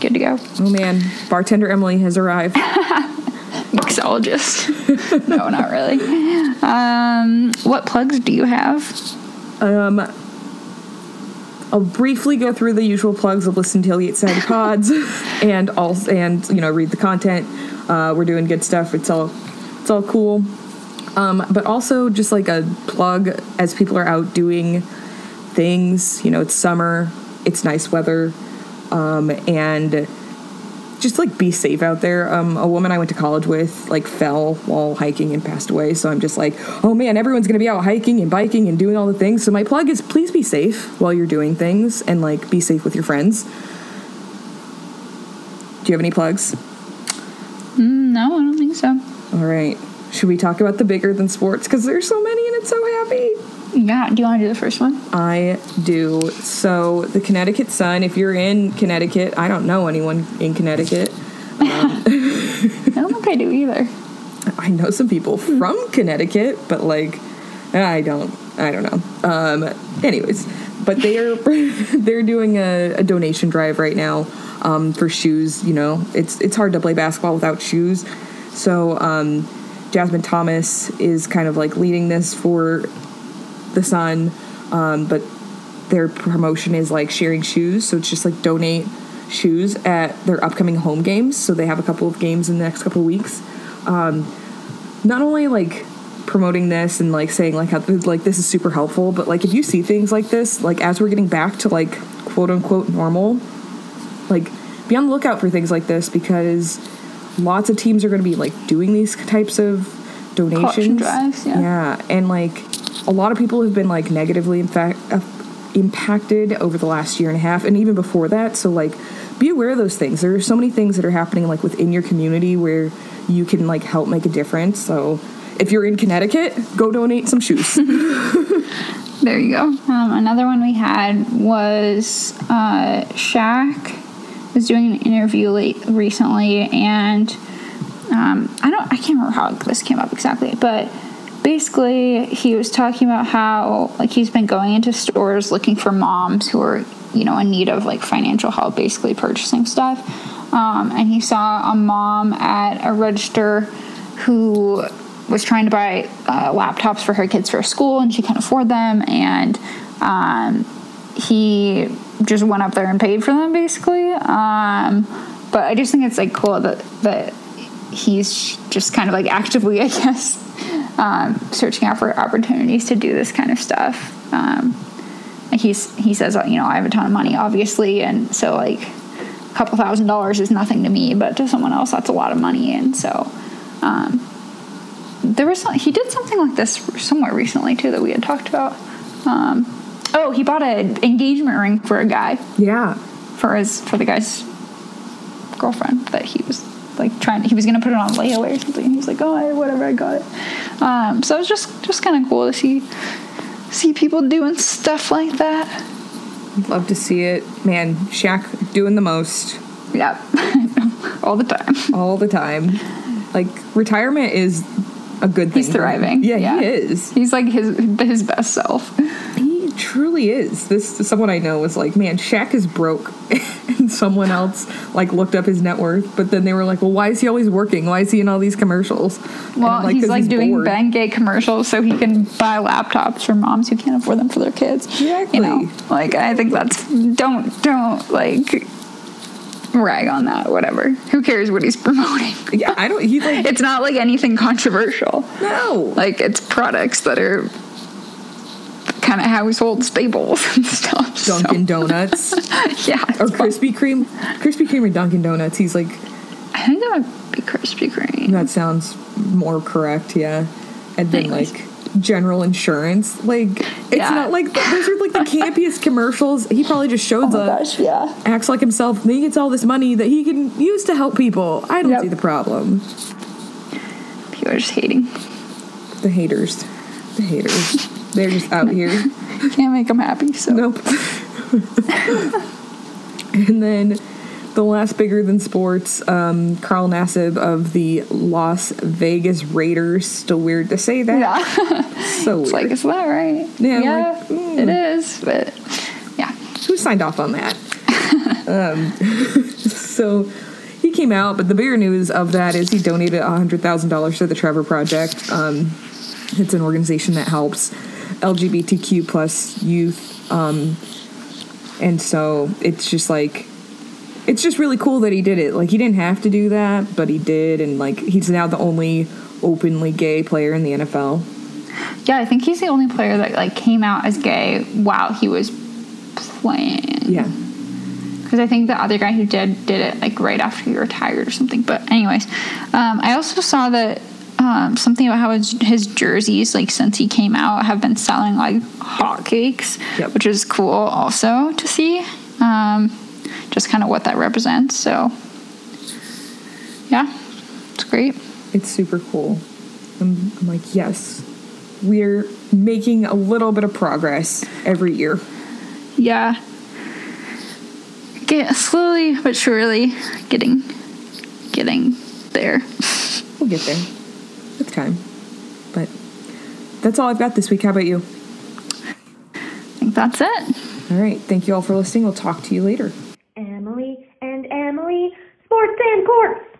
Good 0.00 0.12
to 0.14 0.18
go. 0.18 0.38
Oh 0.60 0.68
man, 0.70 1.02
bartender 1.30 1.68
Emily 1.70 1.98
has 1.98 2.16
arrived. 2.18 2.56
Mixologist. 3.74 5.28
no, 5.28 5.48
not 5.48 5.70
really. 5.70 5.98
Um, 6.62 7.52
what 7.64 7.86
plugs 7.86 8.20
do 8.20 8.32
you 8.32 8.44
have? 8.44 8.82
Um, 9.62 10.00
I'll 11.72 11.80
briefly 11.80 12.36
go 12.36 12.52
through 12.52 12.74
the 12.74 12.84
usual 12.84 13.14
plugs 13.14 13.46
of 13.46 13.56
listen 13.56 13.82
till 13.82 14.00
you 14.00 14.08
get 14.08 14.16
sad 14.16 14.42
pods, 14.46 14.90
and 15.42 15.70
also 15.70 16.12
and 16.12 16.46
you 16.50 16.60
know 16.60 16.70
read 16.70 16.90
the 16.90 16.96
content. 16.96 17.46
Uh, 17.90 18.14
we're 18.16 18.24
doing 18.24 18.46
good 18.46 18.62
stuff. 18.62 18.94
It's 18.94 19.10
all 19.10 19.30
it's 19.80 19.90
all 19.90 20.02
cool. 20.02 20.42
Um, 21.16 21.46
but 21.50 21.64
also 21.64 22.10
just 22.10 22.32
like 22.32 22.48
a 22.48 22.68
plug 22.86 23.28
as 23.58 23.74
people 23.74 23.96
are 23.98 24.06
out 24.06 24.34
doing 24.34 24.80
things. 24.80 26.24
You 26.24 26.30
know, 26.30 26.40
it's 26.40 26.54
summer. 26.54 27.10
It's 27.44 27.62
nice 27.64 27.92
weather, 27.92 28.32
um, 28.90 29.30
and 29.46 30.08
just 31.04 31.18
like 31.18 31.36
be 31.36 31.50
safe 31.50 31.82
out 31.82 32.00
there. 32.00 32.32
Um, 32.32 32.56
a 32.56 32.66
woman 32.66 32.90
I 32.90 32.96
went 32.96 33.10
to 33.10 33.14
college 33.14 33.46
with 33.46 33.90
like 33.90 34.06
fell 34.06 34.54
while 34.54 34.94
hiking 34.94 35.34
and 35.34 35.44
passed 35.44 35.68
away. 35.68 35.92
So 35.92 36.10
I'm 36.10 36.20
just 36.20 36.38
like, 36.38 36.54
oh 36.82 36.94
man, 36.94 37.18
everyone's 37.18 37.46
gonna 37.46 37.58
be 37.58 37.68
out 37.68 37.84
hiking 37.84 38.20
and 38.20 38.30
biking 38.30 38.68
and 38.68 38.78
doing 38.78 38.96
all 38.96 39.06
the 39.06 39.12
things. 39.12 39.44
So 39.44 39.50
my 39.50 39.64
plug 39.64 39.90
is 39.90 40.00
please 40.00 40.30
be 40.30 40.42
safe 40.42 40.98
while 40.98 41.12
you're 41.12 41.26
doing 41.26 41.54
things 41.54 42.00
and 42.00 42.22
like 42.22 42.48
be 42.48 42.60
safe 42.60 42.84
with 42.84 42.94
your 42.94 43.04
friends. 43.04 43.44
Do 45.84 45.92
you 45.92 45.92
have 45.92 46.00
any 46.00 46.10
plugs? 46.10 46.56
No, 47.76 48.36
I 48.36 48.38
don't 48.38 48.56
think 48.56 48.74
so. 48.74 48.98
All 49.34 49.44
right. 49.44 49.76
Should 50.14 50.28
we 50.28 50.36
talk 50.36 50.60
about 50.60 50.78
the 50.78 50.84
bigger 50.84 51.12
than 51.12 51.28
sports? 51.28 51.64
Because 51.64 51.84
there's 51.84 52.06
so 52.06 52.22
many 52.22 52.46
and 52.46 52.56
it's 52.56 52.68
so 52.68 52.86
happy. 53.02 53.32
Yeah, 53.76 54.10
do 54.10 54.22
you 54.22 54.28
want 54.28 54.40
to 54.40 54.44
do 54.44 54.48
the 54.48 54.54
first 54.54 54.80
one? 54.80 54.94
I 55.12 55.58
do. 55.82 56.30
So 56.30 57.06
the 57.06 57.20
Connecticut 57.20 57.68
Sun, 57.68 58.04
if 58.04 58.16
you're 58.16 58.32
in 58.32 58.70
Connecticut, 58.74 59.36
I 59.36 59.48
don't 59.48 59.66
know 59.66 59.88
anyone 59.88 60.24
in 60.38 60.54
Connecticut. 60.54 61.10
I 61.60 62.92
don't 62.94 63.12
think 63.12 63.26
I 63.26 63.34
do 63.34 63.50
either. 63.50 63.88
I 64.56 64.68
know 64.68 64.90
some 64.90 65.08
people 65.08 65.36
from 65.36 65.90
Connecticut, 65.90 66.60
but 66.68 66.84
like 66.84 67.18
I 67.74 68.00
don't 68.00 68.32
I 68.56 68.70
don't 68.70 68.84
know. 68.84 69.28
Um 69.28 69.64
anyways, 70.04 70.46
but 70.84 71.02
they're 71.02 71.34
they're 71.96 72.22
doing 72.22 72.56
a, 72.56 72.92
a 72.92 73.02
donation 73.02 73.48
drive 73.48 73.80
right 73.80 73.96
now 73.96 74.28
um, 74.62 74.92
for 74.92 75.08
shoes, 75.08 75.64
you 75.64 75.74
know. 75.74 76.06
It's 76.14 76.40
it's 76.40 76.54
hard 76.54 76.72
to 76.74 76.80
play 76.80 76.94
basketball 76.94 77.34
without 77.34 77.60
shoes. 77.60 78.04
So 78.52 78.96
um 79.00 79.48
Jasmine 79.94 80.22
Thomas 80.22 80.90
is 80.98 81.28
kind 81.28 81.46
of 81.46 81.56
like 81.56 81.76
leading 81.76 82.08
this 82.08 82.34
for 82.34 82.82
the 83.74 83.82
Sun, 83.84 84.32
um, 84.72 85.06
but 85.06 85.22
their 85.88 86.08
promotion 86.08 86.74
is 86.74 86.90
like 86.90 87.12
sharing 87.12 87.42
shoes. 87.42 87.88
So 87.88 87.98
it's 87.98 88.10
just 88.10 88.24
like 88.24 88.42
donate 88.42 88.88
shoes 89.30 89.76
at 89.84 90.20
their 90.24 90.42
upcoming 90.42 90.74
home 90.74 91.04
games. 91.04 91.36
So 91.36 91.54
they 91.54 91.66
have 91.66 91.78
a 91.78 91.84
couple 91.84 92.08
of 92.08 92.18
games 92.18 92.50
in 92.50 92.58
the 92.58 92.64
next 92.64 92.82
couple 92.82 93.02
of 93.02 93.06
weeks. 93.06 93.40
Um, 93.86 94.26
not 95.04 95.22
only 95.22 95.46
like 95.46 95.86
promoting 96.26 96.70
this 96.70 96.98
and 96.98 97.12
like 97.12 97.30
saying 97.30 97.54
like 97.54 97.68
how 97.68 97.78
like 97.78 98.24
this 98.24 98.38
is 98.38 98.46
super 98.46 98.70
helpful, 98.70 99.12
but 99.12 99.28
like 99.28 99.44
if 99.44 99.54
you 99.54 99.62
see 99.62 99.82
things 99.82 100.10
like 100.10 100.28
this, 100.28 100.60
like 100.60 100.80
as 100.80 101.00
we're 101.00 101.08
getting 101.08 101.28
back 101.28 101.56
to 101.58 101.68
like 101.68 101.92
quote 102.24 102.50
unquote 102.50 102.88
normal, 102.88 103.38
like 104.28 104.50
be 104.88 104.96
on 104.96 105.06
the 105.06 105.12
lookout 105.12 105.38
for 105.38 105.48
things 105.50 105.70
like 105.70 105.86
this 105.86 106.08
because 106.08 106.80
lots 107.38 107.70
of 107.70 107.76
teams 107.76 108.04
are 108.04 108.08
going 108.08 108.22
to 108.22 108.28
be 108.28 108.36
like 108.36 108.52
doing 108.66 108.92
these 108.92 109.16
types 109.26 109.58
of 109.58 110.00
donations 110.34 110.98
drives, 110.98 111.46
yeah. 111.46 111.60
yeah 111.60 112.06
and 112.08 112.28
like 112.28 112.62
a 113.06 113.10
lot 113.10 113.32
of 113.32 113.38
people 113.38 113.62
have 113.62 113.74
been 113.74 113.88
like 113.88 114.10
negatively 114.10 114.60
in 114.60 114.66
fact 114.66 114.98
uh, 115.12 115.20
impacted 115.74 116.52
over 116.54 116.78
the 116.78 116.86
last 116.86 117.18
year 117.18 117.28
and 117.28 117.36
a 117.36 117.40
half 117.40 117.64
and 117.64 117.76
even 117.76 117.94
before 117.94 118.28
that 118.28 118.56
so 118.56 118.70
like 118.70 118.92
be 119.38 119.48
aware 119.48 119.70
of 119.70 119.78
those 119.78 119.96
things 119.96 120.20
there 120.20 120.34
are 120.34 120.40
so 120.40 120.54
many 120.54 120.70
things 120.70 120.96
that 120.96 121.04
are 121.04 121.10
happening 121.10 121.46
like 121.46 121.62
within 121.62 121.92
your 121.92 122.02
community 122.02 122.56
where 122.56 122.90
you 123.28 123.44
can 123.44 123.66
like 123.66 123.82
help 123.82 124.08
make 124.08 124.24
a 124.26 124.28
difference 124.28 124.78
so 124.78 125.20
if 125.58 125.70
you're 125.72 125.84
in 125.84 125.96
connecticut 125.96 126.52
go 126.76 126.90
donate 126.90 127.28
some 127.28 127.40
shoes 127.40 127.78
There 129.24 129.38
you 129.38 129.52
go. 129.52 129.62
Um, 129.62 130.12
another 130.12 130.44
one 130.44 130.60
we 130.60 130.74
had 130.74 131.32
was 131.32 132.34
uh, 132.50 133.06
Shaq 133.12 134.03
was 134.54 134.66
doing 134.66 134.92
an 134.92 135.00
interview 135.02 135.50
late 135.50 135.76
recently, 135.86 136.68
and 136.70 137.30
um, 138.10 138.54
I 138.62 138.70
don't, 138.70 138.92
I 138.92 138.96
can't 138.96 139.18
remember 139.18 139.32
how 139.32 139.50
this 139.50 139.82
came 139.82 139.98
up 139.98 140.12
exactly, 140.12 140.54
but 140.54 140.90
basically 141.42 142.26
he 142.26 142.54
was 142.54 142.70
talking 142.70 143.08
about 143.08 143.26
how 143.26 143.94
like 143.98 144.10
he's 144.10 144.30
been 144.30 144.46
going 144.46 144.74
into 144.74 144.92
stores 144.92 145.52
looking 145.52 145.76
for 145.76 145.92
moms 145.92 146.48
who 146.48 146.60
are 146.62 146.84
you 147.12 147.24
know 147.24 147.36
in 147.38 147.50
need 147.50 147.68
of 147.68 147.84
like 147.84 148.00
financial 148.00 148.50
help, 148.50 148.76
basically 148.76 149.14
purchasing 149.14 149.66
stuff, 149.66 149.98
um, 150.52 150.92
and 150.92 151.08
he 151.08 151.20
saw 151.20 151.72
a 151.72 151.74
mom 151.74 152.32
at 152.32 152.86
a 152.86 152.92
register 152.92 153.62
who 154.24 154.84
was 155.28 155.42
trying 155.42 155.64
to 155.64 155.70
buy 155.70 156.08
uh, 156.26 156.52
laptops 156.52 157.02
for 157.04 157.14
her 157.14 157.26
kids 157.26 157.50
for 157.50 157.62
school 157.62 158.00
and 158.00 158.12
she 158.12 158.22
can't 158.22 158.38
afford 158.38 158.68
them 158.68 159.02
and 159.08 159.58
um, 160.00 160.64
he 161.16 161.88
just 162.24 162.44
went 162.44 162.62
up 162.62 162.74
there 162.74 162.86
and 162.86 163.00
paid 163.00 163.24
for 163.24 163.32
them 163.32 163.52
basically 163.52 164.12
um, 164.12 165.02
but 165.50 165.64
i 165.64 165.74
just 165.74 165.92
think 165.92 166.04
it's 166.04 166.18
like 166.18 166.32
cool 166.32 166.60
that 166.60 166.78
that 167.02 167.32
he's 167.92 168.56
just 168.70 168.92
kind 168.92 169.08
of 169.08 169.12
like 169.12 169.26
actively 169.26 169.80
i 169.82 169.88
guess 169.88 170.40
um, 170.98 171.38
searching 171.50 171.86
out 171.88 171.98
for 171.98 172.16
opportunities 172.18 172.86
to 172.86 172.94
do 172.94 173.12
this 173.12 173.32
kind 173.32 173.50
of 173.50 173.58
stuff 173.58 174.32
um, 174.32 174.72
he's 175.52 175.94
he 175.96 176.14
says 176.14 176.36
you 176.46 176.56
know 176.56 176.64
i 176.64 176.76
have 176.76 176.86
a 176.86 176.90
ton 176.90 177.06
of 177.06 177.12
money 177.12 177.36
obviously 177.36 178.02
and 178.02 178.34
so 178.34 178.54
like 178.54 178.80
a 178.80 179.54
couple 179.54 179.76
thousand 179.76 180.06
dollars 180.06 180.40
is 180.40 180.50
nothing 180.50 180.82
to 180.82 180.88
me 180.88 181.14
but 181.14 181.36
to 181.36 181.46
someone 181.46 181.72
else 181.72 181.90
that's 181.90 182.08
a 182.08 182.12
lot 182.12 182.32
of 182.32 182.40
money 182.40 182.72
and 182.74 182.96
so 182.96 183.30
um, 183.82 184.20
there 185.24 185.46
was 185.46 185.62
he 185.74 185.90
did 185.90 186.10
something 186.10 186.38
like 186.38 186.56
this 186.56 186.76
somewhere 187.02 187.34
recently 187.34 187.74
too 187.74 187.90
that 187.90 188.02
we 188.02 188.12
had 188.12 188.22
talked 188.22 188.48
about. 188.48 188.72
Um, 189.26 189.64
oh, 190.12 190.30
he 190.32 190.42
bought 190.42 190.62
an 190.62 191.02
engagement 191.02 191.58
ring 191.58 191.78
for 191.80 191.98
a 192.00 192.04
guy 192.06 192.38
yeah 192.58 192.94
for 193.36 193.56
his 193.56 193.80
for 193.80 193.96
the 193.96 194.04
guy's 194.04 194.42
girlfriend 195.58 196.06
that 196.08 196.24
he 196.24 196.42
was 196.44 196.62
like 196.98 197.18
trying. 197.20 197.42
He 197.42 197.54
was 197.54 197.66
gonna 197.66 197.80
put 197.80 197.88
it 197.92 197.96
on 197.96 198.10
layaway 198.10 198.56
or 198.56 198.58
something. 198.60 198.88
He 198.90 198.96
was 198.96 199.08
like, 199.08 199.20
oh, 199.20 199.34
I, 199.34 199.52
whatever, 199.52 199.84
I 199.84 199.92
got 199.92 200.20
it. 200.20 200.82
Um, 200.82 201.22
so 201.22 201.38
it's 201.38 201.48
just 201.48 201.82
just 201.84 202.02
kind 202.02 202.22
of 202.22 202.28
cool 202.30 202.46
to 202.46 202.52
see 202.52 202.80
see 203.70 203.92
people 203.92 204.22
doing 204.28 204.56
stuff 204.56 205.10
like 205.10 205.32
that. 205.38 205.66
love 206.68 206.86
to 206.88 206.94
see 206.94 207.22
it 207.24 207.42
man 207.66 207.96
Shaq 208.12 208.72
doing 208.72 208.94
the 208.94 209.00
most 209.00 209.58
Yeah, 209.92 210.20
all 211.24 211.36
the 211.36 211.44
time. 211.44 211.74
all 211.94 212.16
the 212.16 212.28
time 212.28 212.70
like 213.32 213.48
retirement 213.74 214.32
is 214.32 214.62
a 215.20 215.26
good 215.26 215.48
thing 215.52 215.62
He's 215.64 215.72
thriving. 215.72 216.22
yeah, 216.22 216.36
Yeah. 216.36 216.60
he 216.60 216.66
is 216.66 217.10
He's 217.10 217.32
like 217.32 217.46
his 217.46 217.76
his 217.98 218.22
best 218.22 218.54
self. 218.54 218.96
He 219.36 219.53
truly 219.76 220.30
is. 220.30 220.68
This 220.68 221.06
someone 221.08 221.30
I 221.30 221.38
know 221.38 221.58
was 221.60 221.76
like, 221.76 221.96
man, 221.96 222.16
Shaq 222.18 222.54
is 222.54 222.66
broke, 222.66 223.12
and 223.68 223.90
someone 223.90 224.30
else 224.30 224.66
like 224.94 225.12
looked 225.12 225.34
up 225.34 225.44
his 225.46 225.60
net 225.62 225.78
worth, 225.78 226.16
but 226.16 226.30
then 226.30 226.44
they 226.44 226.52
were 226.52 226.64
like, 226.64 226.82
well, 226.82 226.92
why 226.92 227.08
is 227.08 227.20
he 227.20 227.28
always 227.28 227.48
working? 227.50 227.86
Why 227.86 228.00
is 228.00 228.10
he 228.10 228.20
in 228.20 228.28
all 228.28 228.38
these 228.38 228.56
commercials? 228.56 229.18
Well, 229.56 229.68
I'm 229.86 229.94
he's 229.94 230.08
like 230.08 230.28
doing 230.28 230.50
bored. 230.50 230.66
Bengay 230.66 231.12
commercials 231.12 231.68
so 231.68 231.82
he 231.82 231.96
can 231.96 232.24
buy 232.24 232.58
laptops 232.58 233.24
for 233.26 233.34
moms 233.34 233.68
who 233.68 233.76
can't 233.76 234.02
afford 234.02 234.18
them 234.18 234.28
for 234.28 234.40
their 234.40 234.52
kids. 234.52 234.86
Exactly. 234.86 235.38
You 235.38 235.44
know, 235.44 235.70
like 235.90 236.14
I 236.14 236.34
think 236.34 236.52
that's 236.52 236.88
don't 237.14 237.62
don't 237.62 238.10
like 238.10 238.66
rag 239.74 240.06
on 240.08 240.26
that. 240.26 240.50
Whatever. 240.50 240.90
Who 240.90 241.20
cares 241.22 241.50
what 241.50 241.62
he's 241.62 241.76
promoting? 241.82 242.34
Yeah, 242.58 242.74
I 242.76 242.88
don't. 242.88 243.02
He 243.02 243.20
like 243.20 243.44
It's 243.46 243.60
not 243.60 243.82
like 243.82 243.96
anything 243.96 244.36
controversial. 244.36 245.22
no. 245.40 245.92
Like 245.96 246.20
it's 246.20 246.40
products 246.40 247.00
that 247.02 247.18
are 247.18 247.48
kind 249.04 249.20
of 249.20 249.26
household 249.26 249.84
staples 249.84 250.42
and 250.56 250.66
stuff. 250.66 251.16
so- 251.18 251.40
Dunkin' 251.42 251.66
Donuts 251.66 252.32
yeah. 252.88 253.02
or 253.20 253.28
fun. 253.28 253.48
Krispy 253.50 253.72
Kreme, 253.72 254.04
Krispy 254.40 254.66
Kreme 254.66 254.86
or 254.86 254.88
Dunkin' 254.90 255.22
Donuts. 255.22 255.56
He's 255.58 255.74
like, 255.74 255.86
I 256.56 256.66
think 256.66 256.80
that 256.80 257.04
would 257.04 257.32
be 257.32 257.42
Krispy 257.42 257.90
Kreme. 257.90 258.30
That 258.32 258.48
sounds 258.48 258.96
more 259.16 259.60
correct, 259.60 260.16
yeah. 260.16 260.46
And 260.96 261.10
then 261.12 261.24
Anyways. 261.26 261.52
like 261.52 261.64
general 262.00 262.42
insurance, 262.42 263.22
like 263.24 263.48
it's 263.60 263.94
Yeah. 263.96 264.10
not 264.10 264.30
like 264.32 264.46
those 264.52 264.88
are 264.88 264.98
like 264.98 265.12
the 265.12 265.18
campiest 265.38 265.82
commercials. 265.82 266.48
He 266.48 266.64
probably 266.64 266.88
just 266.88 267.04
Oh 267.12 267.20
shows 267.30 267.34
up, 267.34 267.60
yeah. 267.78 268.12
acts 268.24 268.48
like 268.48 268.60
himself, 268.60 269.02
and 269.02 269.12
he 269.12 269.20
gets 269.20 269.36
all 269.36 269.48
this 269.50 269.64
money 269.64 269.94
that 269.94 270.06
he 270.06 270.24
can 270.24 270.58
use 270.60 270.84
to 270.84 270.94
help 270.96 271.16
people. 271.16 271.64
I 271.70 271.82
don't 271.82 271.92
Yep. 271.92 272.02
see 272.02 272.08
the 272.08 272.16
problem. 272.16 272.80
People 274.32 274.48
are 274.52 274.58
just 274.58 274.72
hating. 274.72 275.02
The 276.02 276.08
haters, 276.10 276.64
the 277.16 277.22
haters, 277.22 277.88
they're 278.12 278.30
just 278.30 278.50
out 278.52 278.68
here. 278.68 278.90
Can't 279.52 279.72
make 279.72 279.88
them 279.88 279.98
happy. 279.98 280.32
So 280.32 280.52
Nope. 280.52 280.78
and 283.34 283.62
then 283.62 283.98
the 284.54 284.62
last 284.64 284.96
bigger 284.96 285.22
than 285.22 285.40
sports, 285.40 286.06
um, 286.08 286.56
Carl 286.58 286.88
Nassib 286.88 287.36
of 287.36 287.72
the 287.72 288.02
Las 288.04 288.70
Vegas 288.70 289.44
Raiders. 289.44 290.06
Still 290.06 290.40
weird 290.40 290.68
to 290.70 290.78
say 290.78 291.02
that. 291.02 291.18
yeah, 291.18 291.82
So 292.22 292.42
it's 292.42 292.52
weird. 292.52 292.64
like 292.64 292.72
is 292.72 292.82
that 292.84 293.06
right? 293.06 293.48
Yeah, 293.58 293.80
yeah 293.80 294.10
like, 294.18 294.28
mm. 294.28 294.58
it 294.58 294.68
is. 294.68 295.20
But 295.20 295.52
yeah, 296.16 296.30
Who 296.66 296.76
signed 296.76 297.02
off 297.02 297.18
on 297.18 297.32
that? 297.32 297.56
um, 298.48 298.92
so 299.58 300.24
he 300.80 300.90
came 300.92 301.10
out, 301.12 301.36
but 301.36 301.48
the 301.48 301.54
bigger 301.54 301.76
news 301.76 302.10
of 302.10 302.32
that 302.32 302.54
is 302.54 302.70
he 302.70 302.78
donated 302.78 303.20
$100,000 303.22 304.18
to 304.18 304.26
the 304.26 304.34
Trevor 304.34 304.62
Project. 304.62 305.30
Um, 305.32 305.72
it's 306.32 306.54
an 306.54 306.62
organization 306.62 307.14
that 307.14 307.28
helps 307.28 307.70
LGBTQ 308.20 309.06
plus 309.08 309.62
youth. 309.62 310.30
Um, 310.32 310.76
and 311.80 312.00
so 312.00 312.50
it's 312.60 312.88
just 312.90 313.10
like, 313.10 313.46
it's 314.26 314.42
just 314.42 314.58
really 314.58 314.76
cool 314.78 315.00
that 315.00 315.12
he 315.12 315.20
did 315.22 315.38
it. 315.38 315.54
Like, 315.54 315.70
he 315.70 315.76
didn't 315.78 315.96
have 315.96 316.22
to 316.22 316.30
do 316.30 316.48
that, 316.48 316.96
but 316.96 317.08
he 317.08 317.18
did. 317.18 317.60
And 317.60 317.78
like, 317.78 317.98
he's 317.98 318.30
now 318.30 318.46
the 318.46 318.58
only 318.58 319.06
openly 319.42 319.92
gay 319.92 320.22
player 320.22 320.54
in 320.54 320.62
the 320.62 320.72
NFL. 320.72 321.22
yeah. 322.08 322.18
I 322.18 322.24
think 322.24 322.44
he's 322.44 322.60
the 322.60 322.68
only 322.68 322.88
player 322.88 323.18
that 323.18 323.32
like 323.32 323.54
came 323.54 323.84
out 323.84 324.04
as 324.06 324.16
gay 324.18 324.64
while 324.64 325.12
he 325.12 325.28
was 325.28 325.50
playing. 326.16 327.02
Yeah. 327.02 327.28
because 328.22 328.38
I 328.38 328.46
think 328.46 328.68
the 328.68 328.80
other 328.80 328.96
guy 328.98 329.12
who 329.12 329.26
did 329.26 329.66
did 329.66 329.80
it 329.80 330.00
like 330.00 330.18
right 330.20 330.40
after 330.40 330.64
he 330.64 330.76
retired 330.76 331.28
or 331.28 331.30
something. 331.30 331.62
But 331.62 331.90
anyways, 331.90 332.24
um, 332.72 333.00
I 333.02 333.14
also 333.14 333.40
saw 333.40 333.68
that 333.70 334.00
um, 334.38 334.76
something 334.76 335.06
about 335.06 335.18
how 335.18 335.30
his, 335.30 335.52
his 335.62 335.86
jerseys, 335.86 336.54
like 336.54 336.70
since 336.70 336.98
he 336.98 337.08
came 337.08 337.34
out, 337.36 337.64
have 337.66 337.80
been 337.80 337.96
selling 337.96 338.36
like 338.36 338.56
hotcakes, 338.78 339.78
Yep. 339.98 340.14
which 340.14 340.26
is 340.26 340.44
cool 340.44 340.70
also 340.70 341.52
to 341.52 341.68
see. 341.68 342.04
Um, 342.40 342.90
just 343.50 343.68
kind 343.68 343.82
of 343.84 343.88
what 343.90 344.04
that 344.04 344.16
represents. 344.16 344.76
So 344.76 345.10
yeah, 346.90 347.12
it's 347.74 347.84
great. 347.84 348.16
It's 348.52 348.68
super 348.68 348.98
cool. 348.98 349.38
I'm, 350.00 350.32
I'm 350.40 350.46
like, 350.48 350.74
yes, 350.74 351.22
we're 351.82 352.26
making 352.52 353.04
a 353.06 353.14
little 353.14 353.52
bit 353.52 353.64
of 353.64 353.72
progress 353.72 354.44
every 354.64 354.92
year. 354.92 355.18
Yeah. 355.96 356.34
Get 358.26 358.54
slowly 358.56 359.20
but 359.20 359.36
surely 359.36 359.92
getting 360.28 360.62
getting 361.52 361.94
there. 362.30 362.60
We'll 363.38 363.48
get 363.50 363.60
there 363.60 363.76
with 364.58 364.72
time. 364.72 364.96
But 365.72 365.88
that's 366.82 366.98
all 366.98 367.08
I've 367.08 367.18
got 367.18 367.34
this 367.34 367.50
week. 367.50 367.62
How 367.62 367.70
about 367.70 367.86
you? 367.86 367.96
I 367.96 369.76
think 369.78 369.94
that's 369.94 370.20
it. 370.20 370.90
All 370.90 370.98
right. 370.98 371.20
Thank 371.20 371.48
you 371.48 371.54
all 371.54 371.62
for 371.62 371.74
listening. 371.74 372.04
We'll 372.04 372.12
talk 372.14 372.42
to 372.44 372.54
you 372.54 372.62
later. 372.62 372.92
Emily 373.36 374.08
and 374.22 374.46
Emily, 374.50 375.12
Sports 375.44 375.80
and 375.92 376.06
Courts. 376.06 376.53